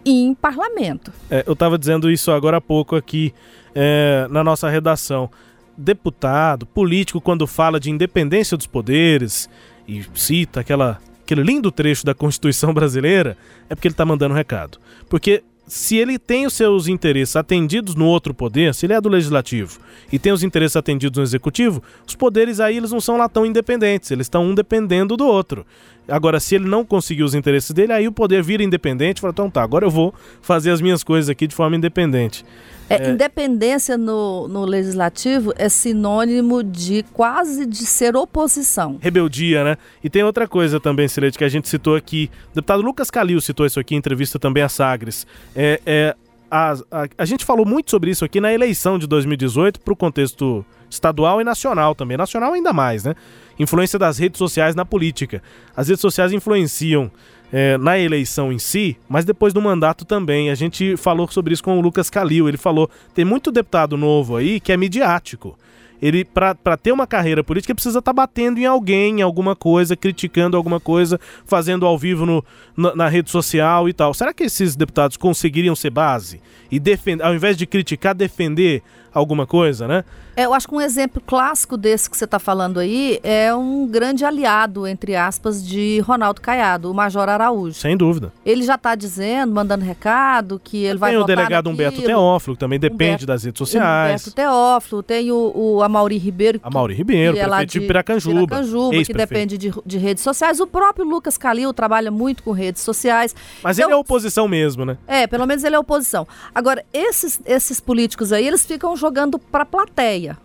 em 0.04 0.32
parlamento. 0.32 1.12
É, 1.28 1.42
eu 1.44 1.54
estava 1.54 1.76
dizendo 1.76 2.08
isso 2.08 2.30
agora 2.30 2.58
há 2.58 2.60
pouco 2.60 2.94
aqui 2.94 3.34
é, 3.74 4.28
na 4.30 4.44
nossa 4.44 4.68
redação. 4.68 5.28
Deputado, 5.76 6.66
político, 6.66 7.20
quando 7.20 7.48
fala 7.48 7.80
de 7.80 7.90
independência 7.90 8.56
dos 8.56 8.68
poderes 8.68 9.50
e 9.88 10.06
cita 10.14 10.60
aquela, 10.60 11.00
aquele 11.20 11.42
lindo 11.42 11.72
trecho 11.72 12.06
da 12.06 12.14
Constituição 12.14 12.72
brasileira, 12.72 13.36
é 13.68 13.74
porque 13.74 13.88
ele 13.88 13.94
está 13.94 14.04
mandando 14.04 14.34
um 14.34 14.36
recado. 14.36 14.78
Porque 15.08 15.42
se 15.66 15.96
ele 15.96 16.18
tem 16.18 16.46
os 16.46 16.54
seus 16.54 16.86
interesses 16.86 17.34
atendidos 17.34 17.94
no 17.94 18.06
outro 18.06 18.32
poder, 18.32 18.74
se 18.74 18.86
ele 18.86 18.92
é 18.92 19.00
do 19.00 19.08
legislativo 19.08 19.80
e 20.12 20.18
tem 20.18 20.32
os 20.32 20.42
interesses 20.42 20.76
atendidos 20.76 21.18
no 21.18 21.24
executivo, 21.24 21.82
os 22.06 22.14
poderes 22.14 22.60
aí 22.60 22.76
eles 22.76 22.92
não 22.92 23.00
são 23.00 23.16
lá 23.16 23.28
tão 23.28 23.44
independentes, 23.44 24.10
eles 24.10 24.26
estão 24.26 24.44
um 24.44 24.54
dependendo 24.54 25.16
do 25.16 25.26
outro. 25.26 25.66
Agora, 26.08 26.38
se 26.38 26.54
ele 26.54 26.68
não 26.68 26.84
conseguir 26.84 27.24
os 27.24 27.34
interesses 27.34 27.72
dele, 27.72 27.92
aí 27.92 28.06
o 28.06 28.12
poder 28.12 28.42
vira 28.42 28.62
independente 28.62 29.18
e 29.18 29.20
fala, 29.20 29.32
então 29.32 29.50
tá, 29.50 29.62
agora 29.62 29.84
eu 29.84 29.90
vou 29.90 30.14
fazer 30.40 30.70
as 30.70 30.80
minhas 30.80 31.02
coisas 31.02 31.28
aqui 31.28 31.48
de 31.48 31.54
forma 31.54 31.76
independente. 31.76 32.44
É, 32.88 33.10
Independência 33.10 33.98
no, 33.98 34.46
no 34.46 34.64
legislativo 34.64 35.52
é 35.56 35.68
sinônimo 35.68 36.62
de 36.62 37.04
quase 37.12 37.66
de 37.66 37.84
ser 37.84 38.14
oposição. 38.14 38.96
rebeldia, 39.00 39.64
né? 39.64 39.76
E 40.04 40.08
tem 40.08 40.22
outra 40.22 40.46
coisa 40.46 40.78
também, 40.78 41.08
Silete, 41.08 41.36
que 41.36 41.42
a 41.42 41.48
gente 41.48 41.68
citou 41.68 41.96
aqui. 41.96 42.30
O 42.52 42.54
deputado 42.54 42.82
Lucas 42.82 43.10
Calil 43.10 43.40
citou 43.40 43.66
isso 43.66 43.80
aqui 43.80 43.96
em 43.96 43.98
entrevista 43.98 44.38
também 44.38 44.62
a 44.62 44.68
Sagres. 44.68 45.26
É, 45.56 45.80
é, 45.86 46.16
a, 46.50 46.72
a, 46.72 47.08
a 47.18 47.24
gente 47.24 47.44
falou 47.44 47.64
muito 47.64 47.90
sobre 47.90 48.10
isso 48.10 48.24
aqui 48.24 48.40
na 48.40 48.52
eleição 48.52 48.98
de 48.98 49.06
2018 49.06 49.80
para 49.80 49.92
o 49.92 49.96
contexto 49.96 50.64
estadual 50.90 51.40
e 51.40 51.44
nacional 51.44 51.94
também. 51.94 52.16
Nacional 52.16 52.52
ainda 52.52 52.72
mais, 52.72 53.04
né? 53.04 53.14
Influência 53.58 53.98
das 53.98 54.18
redes 54.18 54.38
sociais 54.38 54.74
na 54.74 54.84
política. 54.84 55.42
As 55.74 55.88
redes 55.88 56.02
sociais 56.02 56.32
influenciam 56.32 57.10
é, 57.52 57.78
na 57.78 57.98
eleição 57.98 58.52
em 58.52 58.58
si, 58.58 58.96
mas 59.08 59.24
depois 59.24 59.52
do 59.52 59.62
mandato 59.62 60.04
também. 60.04 60.50
A 60.50 60.54
gente 60.54 60.96
falou 60.96 61.26
sobre 61.28 61.54
isso 61.54 61.62
com 61.62 61.78
o 61.78 61.80
Lucas 61.80 62.10
Calil. 62.10 62.48
Ele 62.48 62.58
falou: 62.58 62.90
tem 63.14 63.24
muito 63.24 63.50
deputado 63.50 63.96
novo 63.96 64.36
aí 64.36 64.60
que 64.60 64.72
é 64.72 64.76
midiático. 64.76 65.58
Ele, 66.00 66.24
para 66.24 66.76
ter 66.76 66.92
uma 66.92 67.06
carreira 67.06 67.42
política, 67.42 67.74
precisa 67.74 67.98
estar 67.98 68.12
batendo 68.12 68.58
em 68.58 68.66
alguém, 68.66 69.20
em 69.20 69.22
alguma 69.22 69.56
coisa, 69.56 69.96
criticando 69.96 70.56
alguma 70.56 70.78
coisa, 70.78 71.18
fazendo 71.44 71.86
ao 71.86 71.98
vivo 71.98 72.26
no, 72.26 72.44
na, 72.76 72.94
na 72.94 73.08
rede 73.08 73.30
social 73.30 73.88
e 73.88 73.92
tal. 73.92 74.12
Será 74.12 74.32
que 74.32 74.44
esses 74.44 74.76
deputados 74.76 75.16
conseguiriam 75.16 75.74
ser 75.74 75.90
base? 75.90 76.40
E 76.70 76.78
defender, 76.78 77.24
ao 77.24 77.34
invés 77.34 77.56
de 77.56 77.66
criticar, 77.66 78.14
defender 78.14 78.82
alguma 79.18 79.46
coisa, 79.46 79.86
né? 79.88 80.04
É, 80.36 80.44
eu 80.44 80.52
acho 80.52 80.68
que 80.68 80.74
um 80.74 80.80
exemplo 80.80 81.22
clássico 81.26 81.78
desse 81.78 82.10
que 82.10 82.16
você 82.16 82.26
está 82.26 82.38
falando 82.38 82.78
aí 82.78 83.18
é 83.22 83.54
um 83.54 83.86
grande 83.86 84.22
aliado, 84.22 84.86
entre 84.86 85.16
aspas, 85.16 85.66
de 85.66 85.98
Ronaldo 86.00 86.42
Caiado, 86.42 86.90
o 86.90 86.94
Major 86.94 87.26
Araújo. 87.26 87.74
Sem 87.80 87.96
dúvida. 87.96 88.30
Ele 88.44 88.62
já 88.62 88.74
está 88.74 88.94
dizendo, 88.94 89.54
mandando 89.54 89.82
recado, 89.82 90.60
que 90.62 90.84
ele 90.84 90.98
vai 90.98 91.12
tem 91.12 91.20
o 91.20 91.24
delegado 91.24 91.70
naquilo. 91.70 91.72
Humberto 91.72 92.02
Teófilo, 92.02 92.54
que 92.56 92.60
também 92.60 92.78
depende 92.78 93.02
Humberto- 93.04 93.26
das 93.26 93.44
redes 93.44 93.58
sociais. 93.58 94.20
Humberto 94.22 94.30
Teófilo, 94.32 95.02
tem 95.02 95.32
o, 95.32 95.52
o 95.54 95.82
Amaury 95.82 96.18
Ribeiro. 96.18 96.60
A 96.62 96.68
Mauri 96.68 96.92
Ribeiro, 96.94 97.32
que 97.32 97.40
é 97.40 97.44
prefeito 97.48 97.70
de 97.72 97.80
Piracanjuba. 97.80 98.46
Piracanjuba, 98.46 99.04
que 99.04 99.14
depende 99.14 99.56
de, 99.56 99.72
de 99.86 99.96
redes 99.98 100.22
sociais. 100.22 100.60
O 100.60 100.66
próprio 100.66 101.06
Lucas 101.06 101.38
Calil 101.38 101.72
trabalha 101.72 102.10
muito 102.10 102.42
com 102.42 102.50
redes 102.52 102.82
sociais. 102.82 103.34
Mas 103.62 103.78
Então, 103.78 103.88
ele 103.88 103.94
é 103.94 103.96
oposição 103.98 104.46
mesmo, 104.46 104.84
né? 104.84 104.98
É, 105.06 105.26
pelo 105.26 105.46
menos 105.46 105.64
ele 105.64 105.74
é 105.74 105.78
oposição. 105.78 106.28
Agora, 106.54 106.84
esses, 106.92 107.40
esses 107.46 107.80
políticos 107.80 108.32
aí, 108.34 108.46
eles 108.46 108.66
ficam 108.66 108.94
jogando 109.06 109.38
para 109.38 109.62
a 109.62 109.66
plateia. 109.66 110.36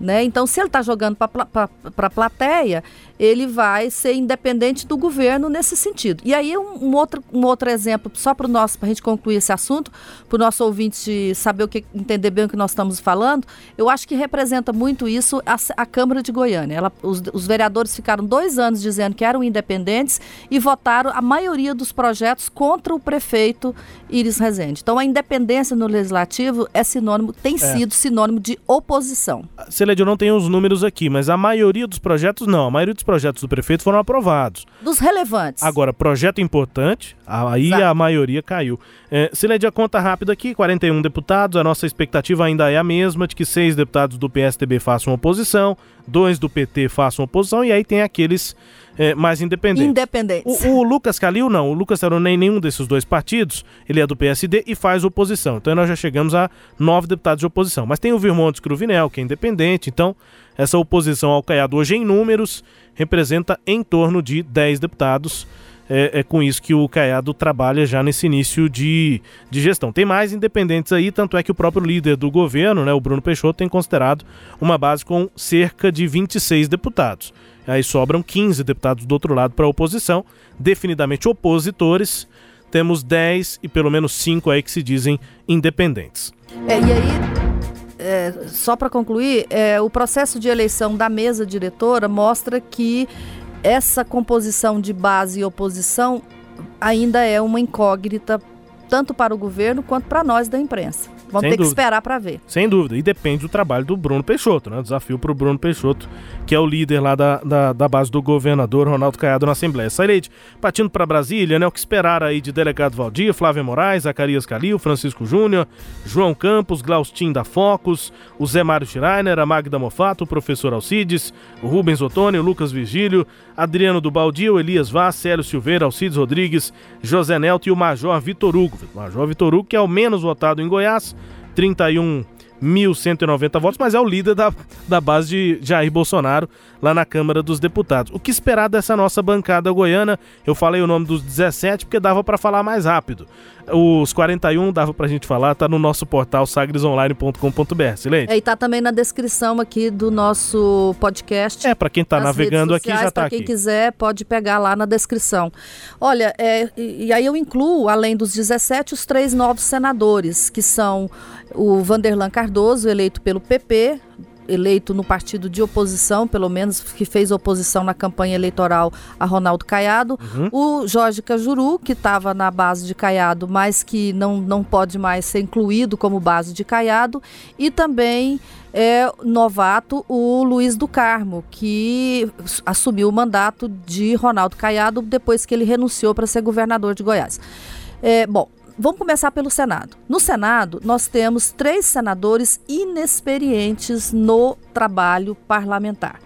Né? 0.00 0.24
Então, 0.24 0.46
se 0.46 0.58
ele 0.58 0.66
está 0.66 0.82
jogando 0.82 1.16
para 1.16 1.68
a 1.96 2.10
plateia, 2.10 2.82
ele 3.22 3.46
vai 3.46 3.88
ser 3.88 4.14
independente 4.14 4.84
do 4.84 4.96
governo 4.96 5.48
nesse 5.48 5.76
sentido. 5.76 6.22
E 6.24 6.34
aí, 6.34 6.58
um, 6.58 6.86
um 6.86 6.94
outro, 6.96 7.22
um 7.32 7.44
outro 7.44 7.70
exemplo, 7.70 8.10
só 8.14 8.34
para 8.34 8.48
nosso, 8.48 8.76
para 8.76 8.86
a 8.86 8.88
gente 8.88 9.00
concluir 9.00 9.36
esse 9.36 9.52
assunto, 9.52 9.92
para 10.28 10.36
o 10.36 10.38
nosso 10.38 10.64
ouvinte 10.64 11.32
saber 11.36 11.62
o 11.62 11.68
que, 11.68 11.84
entender 11.94 12.30
bem 12.30 12.46
o 12.46 12.48
que 12.48 12.56
nós 12.56 12.72
estamos 12.72 12.98
falando, 12.98 13.46
eu 13.78 13.88
acho 13.88 14.08
que 14.08 14.16
representa 14.16 14.72
muito 14.72 15.06
isso 15.06 15.40
a, 15.46 15.56
a 15.76 15.86
Câmara 15.86 16.20
de 16.20 16.32
Goiânia. 16.32 16.74
Ela, 16.74 16.92
os, 17.00 17.22
os 17.32 17.46
vereadores 17.46 17.94
ficaram 17.94 18.24
dois 18.24 18.58
anos 18.58 18.82
dizendo 18.82 19.14
que 19.14 19.24
eram 19.24 19.44
independentes 19.44 20.20
e 20.50 20.58
votaram 20.58 21.12
a 21.14 21.22
maioria 21.22 21.74
dos 21.74 21.92
projetos 21.92 22.48
contra 22.48 22.92
o 22.92 22.98
prefeito 22.98 23.72
Iris 24.10 24.38
Rezende. 24.38 24.80
Então, 24.82 24.98
a 24.98 25.04
independência 25.04 25.76
no 25.76 25.86
legislativo 25.86 26.68
é 26.74 26.82
sinônimo, 26.82 27.32
tem 27.32 27.56
sido 27.56 27.94
sinônimo 27.94 28.40
de 28.40 28.58
oposição. 28.66 29.44
Celede, 29.70 29.81
eu 30.00 30.06
não 30.06 30.16
tenho 30.16 30.36
os 30.36 30.48
números 30.48 30.84
aqui, 30.84 31.08
mas 31.08 31.28
a 31.28 31.36
maioria 31.36 31.86
dos 31.86 31.98
projetos 31.98 32.46
não. 32.46 32.66
A 32.66 32.70
maioria 32.70 32.94
dos 32.94 33.02
projetos 33.02 33.42
do 33.42 33.48
prefeito 33.48 33.82
foram 33.82 33.98
aprovados. 33.98 34.66
Dos 34.80 34.98
relevantes. 34.98 35.62
Agora, 35.62 35.92
projeto 35.92 36.40
importante, 36.40 37.16
aí 37.26 37.66
Exato. 37.66 37.84
a 37.84 37.94
maioria 37.94 38.42
caiu. 38.42 38.78
É, 39.10 39.30
a 39.66 39.72
conta 39.72 40.00
rápida 40.00 40.32
aqui, 40.32 40.54
41 40.54 41.02
deputados, 41.02 41.56
a 41.56 41.64
nossa 41.64 41.86
expectativa 41.86 42.44
ainda 42.44 42.70
é 42.70 42.76
a 42.76 42.84
mesma, 42.84 43.26
de 43.26 43.34
que 43.34 43.44
seis 43.44 43.76
deputados 43.76 44.16
do 44.18 44.28
PSDB 44.30 44.78
façam 44.78 45.12
oposição, 45.12 45.76
dois 46.06 46.38
do 46.38 46.48
PT 46.48 46.88
façam 46.88 47.24
oposição, 47.24 47.64
e 47.64 47.72
aí 47.72 47.84
tem 47.84 48.02
aqueles 48.02 48.56
é, 48.98 49.14
mais 49.14 49.40
independentes. 49.40 49.88
Independentes. 49.88 50.64
O, 50.64 50.68
o 50.68 50.82
Lucas 50.82 51.18
Calil, 51.18 51.48
não. 51.48 51.70
O 51.70 51.74
Lucas 51.74 52.00
Calil 52.00 52.20
nem 52.20 52.36
nenhum 52.36 52.60
desses 52.60 52.86
dois 52.86 53.04
partidos. 53.04 53.64
Ele 53.88 54.00
é 54.00 54.06
do 54.06 54.16
PSD 54.16 54.64
e 54.66 54.74
faz 54.74 55.04
oposição. 55.04 55.56
Então 55.56 55.74
nós 55.74 55.88
já 55.88 55.96
chegamos 55.96 56.34
a 56.34 56.50
nove 56.78 57.06
deputados 57.06 57.40
de 57.40 57.46
oposição. 57.46 57.86
Mas 57.86 57.98
tem 57.98 58.12
o 58.12 58.18
Virmontes 58.18 58.60
Cruvinel, 58.60 59.08
que 59.08 59.20
é 59.20 59.24
independente. 59.24 59.88
Então, 59.88 60.14
essa 60.56 60.76
oposição 60.78 61.30
ao 61.30 61.42
Caiado 61.42 61.76
hoje 61.76 61.96
em 61.96 62.04
números 62.04 62.62
representa 62.94 63.58
em 63.66 63.82
torno 63.82 64.22
de 64.22 64.42
10 64.42 64.80
deputados. 64.80 65.46
É, 65.94 66.20
é 66.20 66.22
com 66.22 66.42
isso 66.42 66.62
que 66.62 66.72
o 66.72 66.88
Caiado 66.88 67.34
trabalha 67.34 67.84
já 67.84 68.02
nesse 68.02 68.24
início 68.24 68.66
de, 68.66 69.20
de 69.50 69.60
gestão. 69.60 69.92
Tem 69.92 70.06
mais 70.06 70.32
independentes 70.32 70.90
aí, 70.90 71.12
tanto 71.12 71.36
é 71.36 71.42
que 71.42 71.50
o 71.50 71.54
próprio 71.54 71.84
líder 71.84 72.16
do 72.16 72.30
governo, 72.30 72.82
né, 72.82 72.94
o 72.94 73.00
Bruno 73.00 73.20
Peixoto, 73.20 73.58
tem 73.58 73.68
considerado 73.68 74.24
uma 74.58 74.78
base 74.78 75.04
com 75.04 75.28
cerca 75.36 75.92
de 75.92 76.06
26 76.06 76.66
deputados. 76.66 77.34
Aí 77.66 77.82
sobram 77.82 78.22
15 78.22 78.64
deputados 78.64 79.04
do 79.04 79.12
outro 79.12 79.34
lado 79.34 79.52
para 79.52 79.66
a 79.66 79.68
oposição, 79.68 80.24
definidamente 80.58 81.28
opositores. 81.28 82.26
Temos 82.70 83.02
10 83.02 83.60
e 83.62 83.68
pelo 83.68 83.90
menos 83.90 84.12
5 84.12 84.50
aí 84.50 84.62
que 84.62 84.70
se 84.70 84.82
dizem 84.82 85.20
independentes. 85.46 86.32
É, 86.66 86.80
e 86.80 86.84
aí, 86.84 87.52
é, 87.98 88.32
só 88.48 88.76
para 88.76 88.88
concluir, 88.88 89.46
é, 89.50 89.78
o 89.78 89.90
processo 89.90 90.40
de 90.40 90.48
eleição 90.48 90.96
da 90.96 91.10
mesa 91.10 91.44
diretora 91.44 92.08
mostra 92.08 92.62
que 92.62 93.06
essa 93.62 94.04
composição 94.04 94.80
de 94.80 94.92
base 94.92 95.40
e 95.40 95.44
oposição 95.44 96.22
ainda 96.80 97.22
é 97.22 97.40
uma 97.40 97.60
incógnita 97.60 98.40
tanto 98.88 99.14
para 99.14 99.34
o 99.34 99.38
governo 99.38 99.82
quanto 99.82 100.04
para 100.06 100.22
nós 100.22 100.48
da 100.48 100.58
imprensa. 100.58 101.08
Vamos 101.32 101.40
Sem 101.40 101.50
ter 101.50 101.56
que 101.56 101.62
dúvida. 101.62 101.80
esperar 101.82 102.02
para 102.02 102.18
ver. 102.18 102.40
Sem 102.46 102.68
dúvida. 102.68 102.96
E 102.96 103.02
depende 103.02 103.40
do 103.40 103.48
trabalho 103.48 103.84
do 103.86 103.96
Bruno 103.96 104.22
Peixoto, 104.22 104.68
né? 104.68 104.82
Desafio 104.82 105.18
para 105.18 105.32
o 105.32 105.34
Bruno 105.34 105.58
Peixoto, 105.58 106.06
que 106.46 106.54
é 106.54 106.58
o 106.60 106.66
líder 106.66 107.00
lá 107.00 107.14
da, 107.14 107.38
da, 107.38 107.72
da 107.72 107.88
base 107.88 108.10
do 108.10 108.20
governador 108.20 108.86
Ronaldo 108.86 109.16
Caiado 109.16 109.46
na 109.46 109.52
Assembleia. 109.52 109.88
Sairede, 109.88 110.30
partindo 110.60 110.90
para 110.90 111.06
Brasília, 111.06 111.58
né? 111.58 111.66
O 111.66 111.70
que 111.72 111.78
esperar 111.78 112.22
aí 112.22 112.40
de 112.40 112.52
delegado 112.52 112.94
Valdir, 112.94 113.32
Flávia 113.32 113.62
Moraes, 113.62 114.02
Zacarias 114.02 114.44
Calil, 114.44 114.78
Francisco 114.78 115.24
Júnior, 115.24 115.66
João 116.04 116.34
Campos, 116.34 116.82
Glaustin 116.82 117.32
da 117.32 117.44
Focus, 117.44 118.12
o 118.38 118.46
Zé 118.46 118.62
Mário 118.62 118.86
Schreiner, 118.86 119.38
a 119.38 119.46
Magda 119.46 119.78
Mofato, 119.78 120.24
o 120.24 120.26
professor 120.26 120.74
Alcides, 120.74 121.32
o 121.62 121.66
Rubens 121.66 122.02
Ottoni, 122.02 122.36
o 122.38 122.42
Lucas 122.42 122.70
Virgílio, 122.70 123.26
Adriano 123.56 124.00
do 124.00 124.10
Baldio, 124.10 124.60
Elias 124.60 124.90
Vaz, 124.90 125.14
Célio 125.14 125.42
Silveira, 125.42 125.86
Alcides 125.86 126.16
Rodrigues, 126.18 126.72
José 127.02 127.38
Nelto 127.38 127.68
e 127.68 127.72
o 127.72 127.76
Major 127.76 128.20
Vitor 128.20 128.54
Hugo. 128.56 128.78
Major 128.94 129.26
Vitor 129.26 129.54
Hugo, 129.54 129.64
que 129.64 129.76
é 129.76 129.80
o 129.80 129.88
menos 129.88 130.22
votado 130.22 130.60
em 130.60 130.68
Goiás, 130.68 131.14
31 131.54 132.24
31.190 132.62 133.60
votos, 133.60 133.78
mas 133.78 133.94
é 133.94 134.00
o 134.00 134.04
líder 134.04 134.34
da, 134.34 134.52
da 134.86 135.00
base 135.00 135.28
de 135.28 135.58
Jair 135.60 135.90
Bolsonaro 135.90 136.48
lá 136.80 136.94
na 136.94 137.04
Câmara 137.04 137.42
dos 137.42 137.58
Deputados. 137.58 138.12
O 138.14 138.18
que 138.18 138.30
esperar 138.30 138.68
dessa 138.68 138.96
nossa 138.96 139.20
bancada 139.20 139.70
goiana? 139.70 140.18
Eu 140.46 140.54
falei 140.54 140.80
o 140.80 140.86
nome 140.86 141.04
dos 141.04 141.22
17 141.22 141.86
porque 141.86 141.98
dava 141.98 142.22
para 142.22 142.38
falar 142.38 142.62
mais 142.62 142.84
rápido. 142.84 143.26
Os 143.70 144.12
41 144.12 144.72
dava 144.72 144.92
pra 144.92 145.06
gente 145.06 145.26
falar, 145.26 145.54
tá 145.54 145.68
no 145.68 145.78
nosso 145.78 146.04
portal 146.04 146.46
sagresonline.com.br. 146.46 147.96
Silente? 147.96 148.32
É, 148.32 148.36
e 148.36 148.40
tá 148.40 148.56
também 148.56 148.80
na 148.80 148.90
descrição 148.90 149.60
aqui 149.60 149.90
do 149.90 150.10
nosso 150.10 150.94
podcast. 150.98 151.66
É, 151.66 151.74
para 151.74 151.88
quem 151.88 152.04
tá 152.04 152.18
navegando 152.18 152.72
redes 152.72 152.76
aqui 152.76 152.90
sociais, 152.90 153.00
já 153.00 153.10
tá 153.10 153.20
pra 153.20 153.26
aqui. 153.26 153.36
quem 153.36 153.46
quiser, 153.46 153.92
pode 153.92 154.24
pegar 154.24 154.58
lá 154.58 154.74
na 154.74 154.84
descrição. 154.84 155.52
Olha, 156.00 156.34
é, 156.38 156.68
e, 156.76 157.06
e 157.06 157.12
aí 157.12 157.24
eu 157.24 157.36
incluo, 157.36 157.88
além 157.88 158.16
dos 158.16 158.34
17, 158.34 158.94
os 158.94 159.06
três 159.06 159.32
novos 159.32 159.62
senadores, 159.62 160.50
que 160.50 160.60
são 160.60 161.08
o 161.54 161.80
Vanderlan 161.80 162.30
Cardoso, 162.30 162.51
eleito 162.84 163.20
pelo 163.20 163.40
PP, 163.40 164.00
eleito 164.48 164.92
no 164.92 165.04
partido 165.04 165.48
de 165.48 165.62
oposição, 165.62 166.26
pelo 166.26 166.48
menos 166.48 166.80
que 166.80 167.04
fez 167.04 167.30
oposição 167.30 167.84
na 167.84 167.94
campanha 167.94 168.34
eleitoral 168.34 168.92
a 169.18 169.24
Ronaldo 169.24 169.64
Caiado, 169.64 170.18
o 170.50 170.86
Jorge 170.86 171.22
Cajuru, 171.22 171.78
que 171.78 171.92
estava 171.92 172.34
na 172.34 172.50
base 172.50 172.86
de 172.86 172.94
Caiado, 172.94 173.48
mas 173.48 173.82
que 173.82 174.12
não, 174.12 174.40
não 174.40 174.62
pode 174.62 174.98
mais 174.98 175.24
ser 175.24 175.40
incluído 175.40 175.96
como 175.96 176.20
base 176.20 176.52
de 176.52 176.64
Caiado, 176.64 177.22
e 177.58 177.70
também 177.70 178.40
é 178.74 179.10
novato 179.22 180.04
o 180.08 180.42
Luiz 180.42 180.76
do 180.76 180.88
Carmo, 180.88 181.44
que 181.50 182.30
assumiu 182.64 183.08
o 183.08 183.12
mandato 183.12 183.68
de 183.68 184.14
Ronaldo 184.14 184.56
Caiado 184.56 185.02
depois 185.02 185.44
que 185.44 185.54
ele 185.54 185.64
renunciou 185.64 186.14
para 186.14 186.26
ser 186.26 186.40
governador 186.40 186.94
de 186.94 187.02
Goiás. 187.02 187.38
É, 188.02 188.26
bom, 188.26 188.48
Vamos 188.78 188.98
começar 188.98 189.30
pelo 189.30 189.50
Senado. 189.50 189.96
No 190.08 190.18
Senado, 190.18 190.80
nós 190.82 191.06
temos 191.06 191.50
três 191.50 191.84
senadores 191.84 192.58
inexperientes 192.66 194.12
no 194.12 194.56
trabalho 194.72 195.34
parlamentar. 195.34 196.18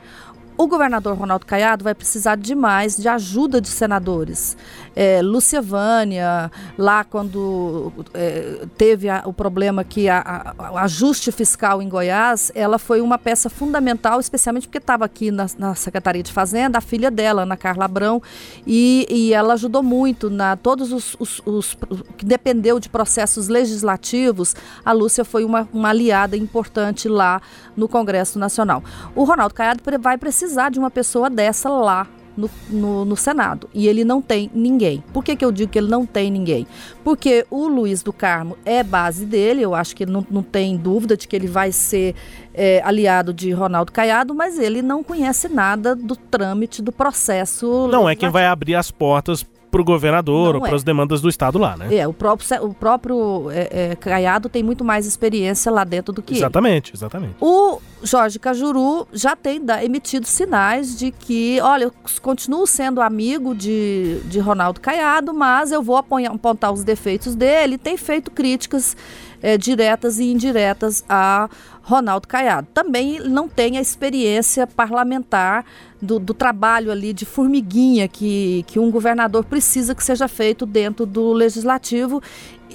O 0.57 0.67
governador 0.67 1.19
Ronaldo 1.19 1.45
Caiado 1.45 1.85
vai 1.85 1.95
precisar 1.95 2.37
demais 2.37 2.97
de 2.97 3.09
ajuda 3.09 3.61
de 3.61 3.69
senadores. 3.69 4.57
É, 4.97 5.21
Lúcia 5.21 5.61
Vânia, 5.61 6.51
lá 6.79 7.05
quando 7.05 7.93
é, 8.15 8.67
teve 8.79 9.11
a, 9.11 9.23
o 9.27 9.33
problema 9.33 9.85
que 9.85 10.09
a, 10.09 10.55
a, 10.59 10.73
o 10.73 10.79
ajuste 10.79 11.31
fiscal 11.31 11.83
em 11.83 11.89
Goiás, 11.89 12.51
ela 12.55 12.79
foi 12.79 13.03
uma 13.03 13.19
peça 13.19 13.51
fundamental, 13.51 14.19
especialmente 14.19 14.67
porque 14.67 14.79
estava 14.79 15.05
aqui 15.05 15.31
na, 15.31 15.47
na, 15.59 15.75
Secretaria 15.75 16.23
de 16.23 16.33
Fazenda, 16.33 16.79
a 16.79 16.81
filha 16.81 17.11
dela, 17.11 17.43
Ana 17.43 17.59
Carla 17.59 17.85
Abrão, 17.85 18.23
e, 18.67 19.07
e 19.11 19.35
ela 19.35 19.53
ajudou 19.53 19.83
muito 19.83 20.31
na 20.31 20.57
todos 20.57 20.91
os, 20.91 21.15
os, 21.21 21.43
os, 21.45 21.77
que 22.17 22.25
dependeu 22.25 22.81
de 22.81 22.89
processos 22.89 23.49
legislativos. 23.49 24.57
A 24.83 24.93
Lúcia 24.93 25.27
foi 25.27 25.45
uma, 25.45 25.69
uma 25.75 25.91
aliada 25.91 26.39
importante 26.39 27.07
lá 27.07 27.43
no 27.77 27.87
Congresso 27.87 28.39
Nacional. 28.39 28.83
O 29.15 29.25
Ronaldo 29.25 29.55
Caiado 29.55 29.83
vai 30.01 30.17
precisar 30.17 30.71
de 30.71 30.79
uma 30.79 30.91
pessoa 30.91 31.29
dessa 31.29 31.69
lá 31.69 32.07
no, 32.37 32.51
no, 32.69 33.05
no, 33.05 33.17
Senado. 33.17 33.69
E 33.73 33.89
ele 33.89 34.05
não 34.05 34.21
tem 34.21 34.51
ninguém. 34.55 35.03
Por 35.13 35.25
que, 35.25 35.35
que 35.37 35.45
eu 35.45 35.51
digo 35.51 35.71
que 35.71 35.79
ele 35.79 35.89
não 35.89 36.05
tem 36.05 36.31
ninguém? 36.31 36.67
Porque 37.03 37.47
o 37.51 37.67
Luiz 37.67 38.03
do 38.03 38.13
Carmo 38.13 38.57
é 38.65 38.83
base 38.83 39.25
dele, 39.25 39.63
eu 39.63 39.75
acho 39.75 39.95
que 39.95 40.05
ele 40.05 40.13
não, 40.13 40.27
não 40.31 40.43
tem 40.43 40.77
dúvida 40.77 41.17
de 41.17 41.27
que 41.27 41.35
ele 41.35 41.47
vai 41.47 41.73
ser 41.73 42.15
é, 42.55 42.81
aliado 42.85 43.33
de 43.33 43.51
Ronaldo 43.53 43.93
Caiado, 43.93 44.35
mas 44.35 44.59
ele 44.59 44.83
não 44.83 45.03
conhece 45.03 45.49
nada 45.49 45.95
do 45.95 46.17
trâmite 46.17 46.83
do 46.83 46.93
processo. 46.93 47.89
Não 47.89 48.09
é 48.09 48.15
quem 48.15 48.29
vai 48.29 48.47
abrir 48.47 48.75
as 48.75 48.91
portas 48.91 49.45
para 49.77 49.83
o 49.83 49.85
governador 49.85 50.55
Não 50.55 50.61
ou 50.61 50.67
é. 50.67 50.69
para 50.69 50.77
as 50.77 50.83
demandas 50.83 51.21
do 51.21 51.29
Estado 51.29 51.59
lá, 51.59 51.77
né? 51.77 51.95
É, 51.95 52.09
o 52.09 52.13
próprio, 52.13 52.47
o 52.65 52.75
próprio 52.75 53.51
é, 53.51 53.91
é, 53.91 53.97
Caiado 53.97 54.49
tem 54.49 54.63
muito 54.63 54.85
mais 54.85 55.07
experiência 55.07 55.71
lá 55.71 55.85
dentro 55.85 56.15
do 56.15 56.23
que 56.23 56.35
exatamente, 56.35 56.91
ele. 56.91 56.97
Exatamente, 56.97 57.35
O 57.41 57.79
Jorge 58.03 58.39
Cajuru 58.39 59.07
já 59.13 59.37
tem 59.37 59.63
da, 59.63 59.85
emitido 59.85 60.27
sinais 60.27 60.99
de 60.99 61.11
que, 61.11 61.59
olha, 61.61 61.85
eu 61.85 61.93
continuo 62.23 62.67
sendo 62.67 63.01
amigo 63.03 63.55
de, 63.55 64.21
de 64.25 64.39
Ronaldo 64.39 64.81
Caiado, 64.81 65.35
mas 65.35 65.73
eu 65.73 65.83
vou 65.83 65.97
aponhar, 65.97 66.33
apontar 66.33 66.73
os 66.73 66.83
defeitos 66.83 67.35
dele. 67.35 67.77
Tem 67.77 67.97
feito 67.97 68.31
críticas 68.31 68.97
é, 69.43 69.57
diretas 69.57 70.19
e 70.19 70.25
indiretas 70.25 71.05
a 71.09 71.49
Ronaldo 71.83 72.27
Caiado. 72.27 72.67
Também 72.75 73.21
não 73.21 73.49
tem 73.49 73.79
a 73.79 73.81
experiência 73.81 74.67
parlamentar 74.67 75.65
do, 76.03 76.19
do, 76.19 76.35
trabalho 76.35 76.91
ali 76.91 77.13
de 77.13 77.25
formiguinha 77.25 78.09
que, 78.09 78.65
que 78.67 78.79
um 78.79 78.91
governador 78.91 79.45
precisa 79.45 79.95
que 79.95 80.03
seja 80.03 80.27
feito 80.27 80.67
dentro 80.67 81.07
do 81.07 81.33
legislativo. 81.33 82.21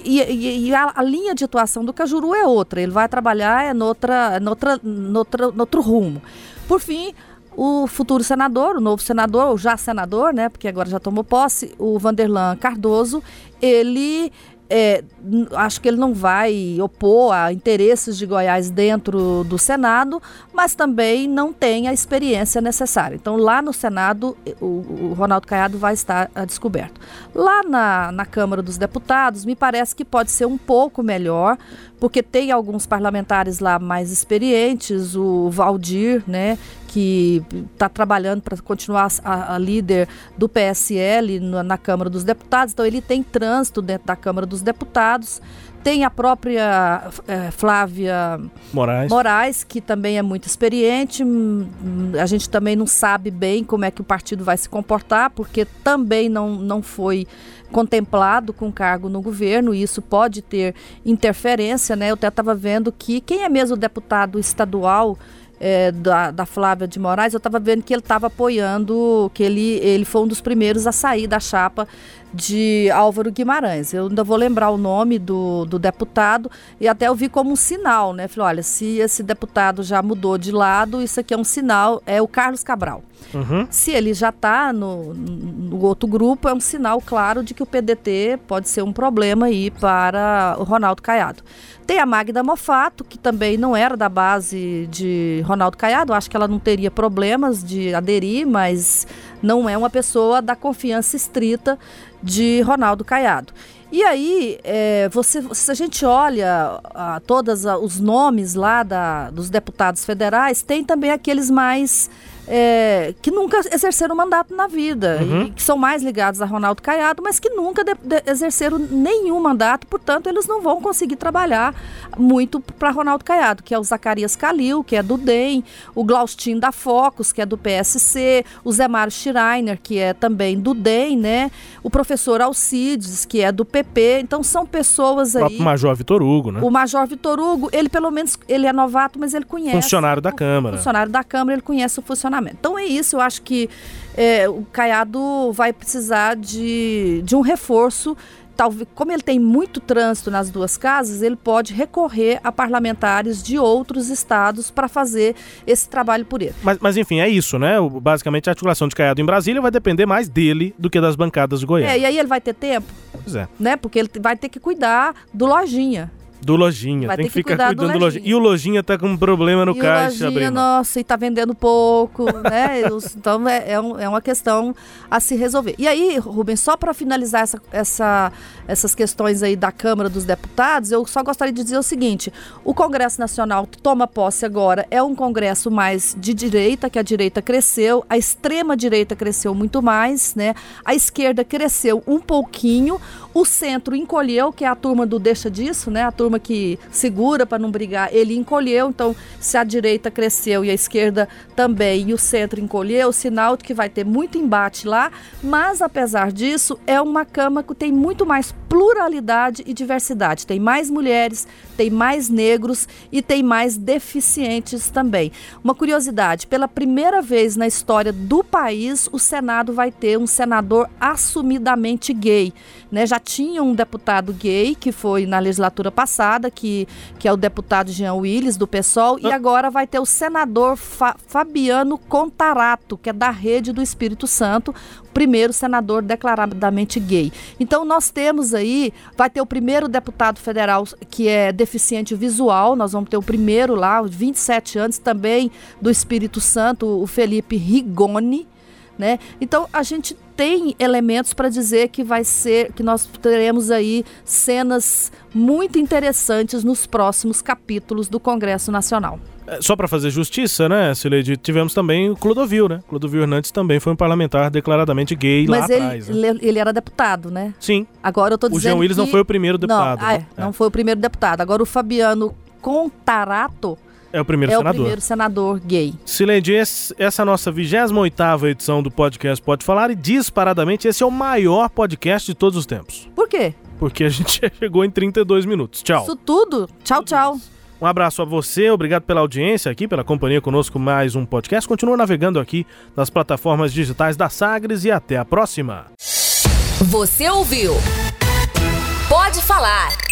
E, 0.04 0.20
e, 0.20 0.68
e 0.68 0.74
a, 0.74 0.92
a, 0.96 1.02
linha 1.02 1.34
de 1.34 1.44
atuação 1.44 1.84
do 1.84 1.92
Cajuru 1.92 2.34
é 2.34 2.46
outra, 2.46 2.80
ele 2.80 2.90
vai 2.90 3.08
trabalhar 3.08 3.64
é 3.64 3.74
noutra, 3.74 4.40
noutra, 4.40 4.80
noutra, 4.82 5.50
noutro 5.52 5.80
rumo. 5.80 6.20
Por 6.66 6.80
fim, 6.80 7.14
o 7.56 7.86
futuro 7.86 8.24
senador, 8.24 8.76
o 8.76 8.80
novo 8.80 9.02
senador, 9.02 9.52
o 9.52 9.58
já 9.58 9.76
senador, 9.76 10.32
né, 10.32 10.48
porque 10.48 10.66
agora 10.66 10.88
já 10.88 10.98
tomou 10.98 11.22
posse, 11.22 11.74
o 11.78 11.98
Vanderlan 11.98 12.56
Cardoso, 12.56 13.22
ele 13.60 14.32
é, 14.74 15.04
acho 15.54 15.82
que 15.82 15.88
ele 15.88 15.98
não 15.98 16.14
vai 16.14 16.78
opor 16.80 17.34
a 17.34 17.52
interesses 17.52 18.16
de 18.16 18.24
Goiás 18.24 18.70
dentro 18.70 19.44
do 19.44 19.58
Senado, 19.58 20.20
mas 20.50 20.74
também 20.74 21.28
não 21.28 21.52
tem 21.52 21.88
a 21.88 21.92
experiência 21.92 22.58
necessária. 22.58 23.14
Então, 23.14 23.36
lá 23.36 23.60
no 23.60 23.70
Senado, 23.70 24.34
o, 24.62 24.64
o 24.64 25.14
Ronaldo 25.14 25.46
Caiado 25.46 25.76
vai 25.76 25.92
estar 25.92 26.30
a 26.34 26.46
descoberto. 26.46 26.98
Lá 27.34 27.62
na, 27.62 28.10
na 28.12 28.24
Câmara 28.24 28.62
dos 28.62 28.78
Deputados, 28.78 29.44
me 29.44 29.54
parece 29.54 29.94
que 29.94 30.06
pode 30.06 30.30
ser 30.30 30.46
um 30.46 30.56
pouco 30.56 31.02
melhor, 31.02 31.58
porque 32.00 32.22
tem 32.22 32.50
alguns 32.50 32.86
parlamentares 32.86 33.58
lá 33.58 33.78
mais 33.78 34.10
experientes, 34.10 35.14
o 35.14 35.50
Valdir, 35.50 36.24
né, 36.26 36.56
que 36.92 37.42
está 37.72 37.88
trabalhando 37.88 38.42
para 38.42 38.54
continuar 38.58 39.10
a, 39.24 39.54
a, 39.54 39.58
líder 39.58 40.06
do 40.36 40.46
PSL 40.46 41.40
na, 41.40 41.62
na 41.62 41.78
Câmara 41.78 42.10
dos 42.10 42.22
Deputados, 42.22 42.74
então 42.74 42.84
ele 42.84 43.00
tem 43.00 43.22
trânsito 43.22 43.80
dentro 43.80 44.06
da 44.06 44.14
Câmara 44.14 44.46
dos 44.46 44.60
Deputados. 44.60 45.40
Tem 45.82 46.04
a 46.04 46.10
própria 46.10 47.10
é, 47.26 47.50
Flávia 47.50 48.38
Moraes. 48.74 49.10
Moraes, 49.10 49.64
que 49.64 49.80
também 49.80 50.18
é 50.18 50.22
muito 50.22 50.46
experiente. 50.46 51.24
A 52.20 52.26
gente 52.26 52.48
também 52.48 52.76
não 52.76 52.86
sabe 52.86 53.30
bem 53.30 53.64
como 53.64 53.86
é 53.86 53.90
que 53.90 54.02
o 54.02 54.04
partido 54.04 54.44
vai 54.44 54.58
se 54.58 54.68
comportar, 54.68 55.30
porque 55.30 55.64
também 55.82 56.28
não, 56.28 56.50
não 56.56 56.82
foi 56.82 57.26
contemplado 57.72 58.52
com 58.52 58.70
cargo 58.70 59.08
no 59.08 59.22
governo, 59.22 59.74
e 59.74 59.82
isso 59.82 60.02
pode 60.02 60.42
ter 60.42 60.74
interferência, 61.06 61.96
né? 61.96 62.10
Eu 62.10 62.14
até 62.14 62.28
estava 62.28 62.54
vendo 62.54 62.92
que 62.92 63.20
quem 63.22 63.42
é 63.42 63.48
mesmo 63.48 63.76
deputado 63.76 64.38
estadual 64.38 65.18
é, 65.64 65.92
da, 65.92 66.32
da, 66.32 66.44
Flávia 66.44 66.88
de 66.88 66.98
Moraes, 66.98 67.32
eu 67.32 67.38
estava 67.38 67.60
vendo 67.60 67.84
que 67.84 67.94
ele 67.94 68.00
estava 68.00 68.26
apoiando, 68.26 69.30
que 69.32 69.44
ele, 69.44 69.78
ele 69.78 70.04
foi 70.04 70.22
um 70.22 70.26
dos 70.26 70.40
primeiros 70.40 70.88
a 70.88 70.92
sair 70.92 71.28
da 71.28 71.38
chapa 71.38 71.86
de 72.32 72.90
Álvaro 72.90 73.30
Guimarães. 73.30 73.92
Eu 73.92 74.06
ainda 74.06 74.24
vou 74.24 74.36
lembrar 74.36 74.70
o 74.70 74.78
nome 74.78 75.18
do, 75.18 75.64
do 75.64 75.78
deputado 75.78 76.50
e 76.80 76.88
até 76.88 77.08
eu 77.08 77.14
vi 77.14 77.28
como 77.28 77.50
um 77.50 77.56
sinal, 77.56 78.12
né? 78.12 78.28
Falei, 78.28 78.48
olha, 78.48 78.62
se 78.62 78.98
esse 78.98 79.22
deputado 79.22 79.82
já 79.82 80.02
mudou 80.02 80.38
de 80.38 80.50
lado, 80.50 81.02
isso 81.02 81.20
aqui 81.20 81.34
é 81.34 81.36
um 81.36 81.44
sinal, 81.44 82.02
é 82.06 82.20
o 82.22 82.28
Carlos 82.28 82.64
Cabral. 82.64 83.02
Uhum. 83.34 83.66
Se 83.70 83.90
ele 83.92 84.12
já 84.12 84.28
está 84.30 84.72
no, 84.72 85.14
no, 85.14 85.80
outro 85.82 86.08
grupo, 86.08 86.48
é 86.48 86.54
um 86.54 86.60
sinal 86.60 87.00
claro 87.00 87.42
de 87.42 87.54
que 87.54 87.62
o 87.62 87.66
PDT 87.66 88.40
pode 88.46 88.68
ser 88.68 88.82
um 88.82 88.92
problema 88.92 89.46
aí 89.46 89.70
para 89.70 90.56
o 90.58 90.64
Ronaldo 90.64 91.02
Caiado. 91.02 91.42
Tem 91.86 91.98
a 91.98 92.06
Magda 92.06 92.42
Mofato, 92.42 93.04
que 93.04 93.18
também 93.18 93.56
não 93.56 93.76
era 93.76 93.96
da 93.96 94.08
base 94.08 94.86
de 94.90 95.42
Ronaldo 95.44 95.76
Caiado, 95.76 96.12
acho 96.12 96.30
que 96.30 96.36
ela 96.36 96.48
não 96.48 96.58
teria 96.58 96.90
problemas 96.90 97.62
de 97.62 97.94
aderir, 97.94 98.46
mas 98.46 99.06
não 99.42 99.68
é 99.68 99.76
uma 99.76 99.90
pessoa 99.90 100.40
da 100.40 100.54
confiança 100.54 101.16
estrita 101.16 101.78
de 102.22 102.60
Ronaldo 102.62 103.04
Caiado. 103.04 103.52
E 103.90 104.02
aí, 104.02 104.58
é, 104.64 105.10
você, 105.10 105.42
se 105.52 105.70
a 105.70 105.74
gente 105.74 106.02
olha 106.06 106.80
a, 106.94 107.20
todos 107.26 107.66
os 107.66 108.00
nomes 108.00 108.54
lá 108.54 108.82
da, 108.82 109.28
dos 109.30 109.50
deputados 109.50 110.02
federais, 110.02 110.62
tem 110.62 110.82
também 110.82 111.10
aqueles 111.10 111.50
mais 111.50 112.08
é, 112.46 113.14
que 113.22 113.30
nunca 113.30 113.60
exerceram 113.72 114.14
mandato 114.14 114.54
na 114.54 114.66
vida, 114.66 115.18
uhum. 115.22 115.42
e 115.42 115.50
que 115.52 115.62
são 115.62 115.76
mais 115.76 116.02
ligados 116.02 116.42
a 116.42 116.46
Ronaldo 116.46 116.82
Caiado, 116.82 117.22
mas 117.22 117.38
que 117.38 117.48
nunca 117.50 117.84
de, 117.84 117.94
de, 118.02 118.22
exerceram 118.26 118.78
nenhum 118.78 119.40
mandato, 119.40 119.86
portanto, 119.86 120.26
eles 120.26 120.46
não 120.46 120.60
vão 120.60 120.80
conseguir 120.80 121.16
trabalhar 121.16 121.74
muito 122.18 122.60
para 122.60 122.90
Ronaldo 122.90 123.24
Caiado, 123.24 123.62
que 123.62 123.74
é 123.74 123.78
o 123.78 123.84
Zacarias 123.84 124.34
Calil, 124.34 124.82
que 124.82 124.96
é 124.96 125.02
do 125.02 125.16
DEM, 125.16 125.64
o 125.94 126.04
Glaustin 126.04 126.58
da 126.58 126.72
Focus, 126.72 127.32
que 127.32 127.40
é 127.40 127.46
do 127.46 127.56
PSC, 127.56 128.44
o 128.64 128.72
Zé 128.72 128.88
Mário 128.88 129.12
Schreiner, 129.12 129.78
que 129.80 129.98
é 129.98 130.12
também 130.12 130.58
do 130.58 130.74
DEM, 130.74 131.16
né? 131.16 131.50
O 131.82 131.90
professor 131.90 132.40
Alcides, 132.40 133.24
que 133.24 133.40
é 133.40 133.52
do 133.52 133.64
PP. 133.64 134.20
Então, 134.22 134.42
são 134.42 134.66
pessoas 134.66 135.36
aí. 135.36 135.58
O 135.58 135.62
Major 135.62 135.94
Vitor 135.94 136.22
Hugo, 136.22 136.52
né? 136.52 136.60
O 136.62 136.70
Major 136.70 137.06
Vitor 137.06 137.38
Hugo, 137.38 137.68
ele 137.72 137.88
pelo 137.88 138.10
menos 138.10 138.38
ele 138.48 138.66
é 138.66 138.72
novato, 138.72 139.18
mas 139.18 139.32
ele 139.32 139.44
conhece. 139.44 139.82
Funcionário 139.82 140.20
da 140.20 140.32
Câmara. 140.32 140.76
Funcionário 140.76 141.12
da 141.12 141.24
Câmara, 141.24 141.54
ele 141.54 141.62
conhece 141.62 141.98
o 141.98 142.02
funcionamento 142.02 142.31
funcionamento. 142.32 142.56
Então 142.58 142.78
é 142.78 142.84
isso, 142.84 143.16
eu 143.16 143.20
acho 143.20 143.42
que 143.42 143.68
é, 144.16 144.48
o 144.48 144.64
Caiado 144.72 145.52
vai 145.52 145.72
precisar 145.72 146.34
de, 146.36 147.22
de 147.24 147.36
um 147.36 147.40
reforço 147.40 148.16
talvez, 148.54 148.86
como 148.94 149.10
ele 149.10 149.22
tem 149.22 149.38
muito 149.38 149.80
trânsito 149.80 150.30
nas 150.30 150.50
duas 150.50 150.76
casas, 150.76 151.22
ele 151.22 151.36
pode 151.36 151.72
recorrer 151.72 152.38
a 152.44 152.52
parlamentares 152.52 153.42
de 153.42 153.58
outros 153.58 154.10
estados 154.10 154.70
para 154.70 154.88
fazer 154.88 155.34
esse 155.66 155.88
trabalho 155.88 156.24
por 156.26 156.42
ele. 156.42 156.54
Mas, 156.62 156.78
mas 156.78 156.96
enfim, 156.98 157.18
é 157.20 157.28
isso, 157.28 157.58
né? 157.58 157.76
Basicamente, 158.00 158.50
a 158.50 158.52
articulação 158.52 158.88
de 158.88 158.94
Caiado 158.94 159.20
em 159.20 159.24
Brasília 159.24 159.60
vai 159.60 159.70
depender 159.70 160.04
mais 160.04 160.28
dele 160.28 160.74
do 160.78 160.90
que 160.90 161.00
das 161.00 161.16
bancadas 161.16 161.60
de 161.60 161.66
Goiás. 161.66 161.92
É, 161.92 161.98
e 162.00 162.04
aí 162.04 162.18
ele 162.18 162.28
vai 162.28 162.42
ter 162.42 162.52
tempo? 162.52 162.86
Pois 163.10 163.34
é. 163.34 163.48
Né? 163.58 163.76
Porque 163.76 163.98
ele 163.98 164.10
vai 164.20 164.36
ter 164.36 164.50
que 164.50 164.60
cuidar 164.60 165.14
do 165.32 165.46
lojinha. 165.46 166.10
Do 166.44 166.56
Lojinha. 166.56 167.06
Vai 167.06 167.16
tem 167.16 167.26
que, 167.26 167.32
que 167.32 167.38
ficar 167.38 167.56
cuidando 167.68 167.76
do 167.76 167.82
lojinha. 167.82 167.98
do 167.98 168.04
lojinha. 168.04 168.24
E 168.26 168.34
o 168.34 168.38
Lojinha 168.38 168.82
tá 168.82 168.98
com 168.98 169.06
um 169.06 169.16
problema 169.16 169.64
no 169.64 169.72
e 169.72 169.78
caixa, 169.78 170.26
o 170.26 170.30
lojinha, 170.30 170.50
nossa, 170.50 170.98
e 170.98 171.04
tá 171.04 171.14
vendendo 171.14 171.54
pouco, 171.54 172.24
né? 172.42 172.82
então 173.16 173.48
é, 173.48 173.72
é, 173.72 173.80
um, 173.80 173.98
é, 173.98 174.08
uma 174.08 174.20
questão 174.20 174.74
a 175.10 175.20
se 175.20 175.36
resolver. 175.36 175.74
E 175.78 175.86
aí, 175.86 176.18
Rubens, 176.18 176.60
só 176.60 176.76
para 176.76 176.92
finalizar 176.92 177.42
essa, 177.42 177.62
essa, 177.70 178.32
essas 178.66 178.94
questões 178.94 179.42
aí 179.42 179.54
da 179.54 179.70
Câmara 179.70 180.08
dos 180.08 180.24
Deputados, 180.24 180.90
eu 180.90 181.06
só 181.06 181.22
gostaria 181.22 181.52
de 181.52 181.62
dizer 181.62 181.78
o 181.78 181.82
seguinte: 181.82 182.32
o 182.64 182.74
Congresso 182.74 183.20
Nacional 183.20 183.68
toma 183.82 184.08
posse 184.08 184.44
agora, 184.44 184.86
é 184.90 185.02
um 185.02 185.14
Congresso 185.14 185.70
mais 185.70 186.16
de 186.18 186.34
direita, 186.34 186.90
que 186.90 186.98
a 186.98 187.02
direita 187.02 187.40
cresceu, 187.40 188.04
a 188.08 188.18
extrema 188.18 188.76
direita 188.76 189.14
cresceu 189.14 189.54
muito 189.54 189.80
mais, 189.80 190.34
né? 190.34 190.54
A 190.84 190.94
esquerda 190.94 191.44
cresceu 191.44 192.02
um 192.06 192.18
pouquinho, 192.18 193.00
o 193.32 193.44
centro 193.44 193.94
encolheu, 193.94 194.52
que 194.52 194.64
é 194.64 194.68
a 194.68 194.74
turma 194.74 195.06
do 195.06 195.18
deixa 195.18 195.50
disso, 195.50 195.90
né? 195.90 196.02
A 196.02 196.12
turma 196.12 196.31
turma 196.32 196.38
que 196.38 196.78
segura 196.90 197.44
para 197.44 197.58
não 197.58 197.70
brigar, 197.70 198.08
ele 198.12 198.34
encolheu. 198.34 198.88
Então, 198.88 199.14
se 199.40 199.56
a 199.56 199.64
direita 199.64 200.10
cresceu 200.10 200.64
e 200.64 200.70
a 200.70 200.74
esquerda 200.74 201.28
também 201.54 202.10
e 202.10 202.14
o 202.14 202.18
centro 202.18 202.60
encolheu, 202.60 203.12
sinal 203.12 203.56
de 203.56 203.64
que 203.64 203.74
vai 203.74 203.88
ter 203.88 204.04
muito 204.04 204.38
embate 204.38 204.86
lá. 204.86 205.10
Mas, 205.42 205.82
apesar 205.82 206.32
disso, 206.32 206.78
é 206.86 207.00
uma 207.00 207.22
Câmara 207.32 207.66
que 207.66 207.74
tem 207.74 207.90
muito 207.90 208.26
mais 208.26 208.52
pluralidade 208.68 209.62
e 209.66 209.72
diversidade. 209.72 210.46
Tem 210.46 210.60
mais 210.60 210.90
mulheres, 210.90 211.46
tem 211.76 211.88
mais 211.88 212.28
negros 212.28 212.88
e 213.10 213.22
tem 213.22 213.42
mais 213.42 213.76
deficientes 213.76 214.90
também. 214.90 215.32
Uma 215.62 215.74
curiosidade: 215.74 216.46
pela 216.46 216.68
primeira 216.68 217.22
vez 217.22 217.56
na 217.56 217.66
história 217.66 218.12
do 218.12 218.44
país, 218.44 219.08
o 219.12 219.18
Senado 219.18 219.72
vai 219.72 219.90
ter 219.90 220.18
um 220.18 220.26
senador 220.26 220.88
assumidamente 221.00 222.12
gay. 222.12 222.52
Né? 222.90 223.06
Já 223.06 223.18
tinha 223.18 223.62
um 223.62 223.74
deputado 223.74 224.32
gay 224.32 224.74
que 224.74 224.92
foi 224.92 225.24
na 225.26 225.38
legislatura 225.38 225.90
passada 225.90 226.21
passada, 226.22 226.50
que, 226.50 226.86
que 227.18 227.26
é 227.26 227.32
o 227.32 227.36
deputado 227.36 227.90
Jean 227.90 228.14
Willis, 228.14 228.56
do 228.56 228.66
PSOL, 228.66 229.16
ah. 229.16 229.28
e 229.28 229.32
agora 229.32 229.70
vai 229.70 229.86
ter 229.86 229.98
o 229.98 230.06
senador 230.06 230.76
Fa 230.76 231.16
Fabiano 231.26 231.98
Contarato, 231.98 232.96
que 232.96 233.10
é 233.10 233.12
da 233.12 233.30
Rede 233.30 233.72
do 233.72 233.82
Espírito 233.82 234.26
Santo, 234.26 234.72
primeiro 235.12 235.52
senador 235.52 236.02
declaradamente 236.02 237.00
gay. 237.00 237.32
Então 237.58 237.84
nós 237.84 238.10
temos 238.10 238.54
aí, 238.54 238.92
vai 239.16 239.28
ter 239.28 239.40
o 239.40 239.46
primeiro 239.46 239.88
deputado 239.88 240.38
federal 240.38 240.84
que 241.10 241.28
é 241.28 241.52
deficiente 241.52 242.14
visual, 242.14 242.76
nós 242.76 242.92
vamos 242.92 243.10
ter 243.10 243.16
o 243.16 243.22
primeiro 243.22 243.74
lá, 243.74 244.00
27 244.02 244.78
anos, 244.78 244.98
também 244.98 245.50
do 245.80 245.90
Espírito 245.90 246.40
Santo, 246.40 246.86
o 246.86 247.06
Felipe 247.06 247.56
Rigoni, 247.56 248.46
né? 248.98 249.18
Então 249.40 249.68
a 249.72 249.82
gente 249.82 250.16
tem 250.36 250.74
elementos 250.78 251.34
para 251.34 251.48
dizer 251.48 251.88
que 251.88 252.02
vai 252.02 252.24
ser, 252.24 252.72
que 252.72 252.82
nós 252.82 253.06
teremos 253.20 253.70
aí 253.70 254.04
cenas 254.24 255.12
muito 255.34 255.78
interessantes 255.78 256.64
nos 256.64 256.86
próximos 256.86 257.42
capítulos 257.42 258.08
do 258.08 258.18
Congresso 258.18 258.72
Nacional. 258.72 259.18
É, 259.46 259.60
só 259.60 259.74
para 259.74 259.88
fazer 259.88 260.10
justiça, 260.10 260.68
né, 260.68 260.94
Sileide, 260.94 261.36
tivemos 261.36 261.74
também 261.74 262.08
o 262.08 262.16
Clodovil, 262.16 262.68
né? 262.68 262.80
Clodovil 262.88 263.22
Hernandes 263.22 263.50
também 263.50 263.80
foi 263.80 263.92
um 263.92 263.96
parlamentar 263.96 264.50
declaradamente 264.50 265.14
gay 265.16 265.46
Mas 265.48 265.60
lá 265.60 265.74
ele, 265.74 265.84
atrás. 265.84 266.08
Né? 266.08 266.28
Ele, 266.28 266.38
ele 266.42 266.58
era 266.58 266.72
deputado, 266.72 267.30
né? 267.30 267.52
Sim. 267.58 267.86
Agora 268.02 268.34
eu 268.34 268.38
tô 268.38 268.48
dizendo 268.48 268.58
O 268.58 268.62
Jean 268.62 268.76
Willis 268.76 268.96
que... 268.96 269.02
não 269.02 269.08
foi 269.08 269.20
o 269.20 269.24
primeiro 269.24 269.58
deputado. 269.58 270.00
Não, 270.00 270.08
ah, 270.08 270.14
é, 270.14 270.26
não 270.38 270.52
foi 270.52 270.68
o 270.68 270.70
primeiro 270.70 271.00
deputado. 271.00 271.40
Agora 271.40 271.62
o 271.62 271.66
Fabiano 271.66 272.34
Contarato 272.60 273.76
é 274.12 274.20
o 274.20 274.24
primeiro 274.24 274.52
é 274.52 274.56
senador. 274.56 274.68
É 274.68 274.70
o 274.70 274.74
primeiro 274.74 275.00
senador 275.00 275.60
gay. 275.60 275.94
Sileide, 276.04 276.54
essa 276.54 276.94
é 276.98 277.22
a 277.22 277.24
nossa 277.24 277.52
28ª 277.52 278.50
edição 278.50 278.82
do 278.82 278.90
podcast 278.90 279.42
Pode 279.42 279.64
Falar 279.64 279.90
e 279.90 279.94
disparadamente 279.94 280.86
esse 280.86 281.02
é 281.02 281.06
o 281.06 281.10
maior 281.10 281.68
podcast 281.70 282.30
de 282.30 282.34
todos 282.34 282.58
os 282.58 282.66
tempos. 282.66 283.08
Por 283.14 283.28
quê? 283.28 283.54
Porque 283.78 284.04
a 284.04 284.08
gente 284.08 284.40
chegou 284.58 284.84
em 284.84 284.90
32 284.90 285.46
minutos. 285.46 285.82
Tchau. 285.82 286.02
Isso 286.02 286.16
tudo? 286.16 286.68
Tchau, 286.84 287.02
tchau. 287.02 287.38
Um 287.80 287.86
abraço 287.86 288.22
a 288.22 288.24
você, 288.24 288.70
obrigado 288.70 289.02
pela 289.02 289.20
audiência 289.20 289.72
aqui, 289.72 289.88
pela 289.88 290.04
companhia 290.04 290.40
conosco, 290.40 290.78
mais 290.78 291.16
um 291.16 291.26
podcast. 291.26 291.66
Continua 291.66 291.96
navegando 291.96 292.38
aqui 292.38 292.64
nas 292.94 293.10
plataformas 293.10 293.72
digitais 293.72 294.16
da 294.16 294.28
Sagres 294.28 294.84
e 294.84 294.90
até 294.92 295.16
a 295.16 295.24
próxima. 295.24 295.86
Você 296.78 297.28
ouviu? 297.28 297.74
Pode 299.08 299.42
falar 299.42 300.11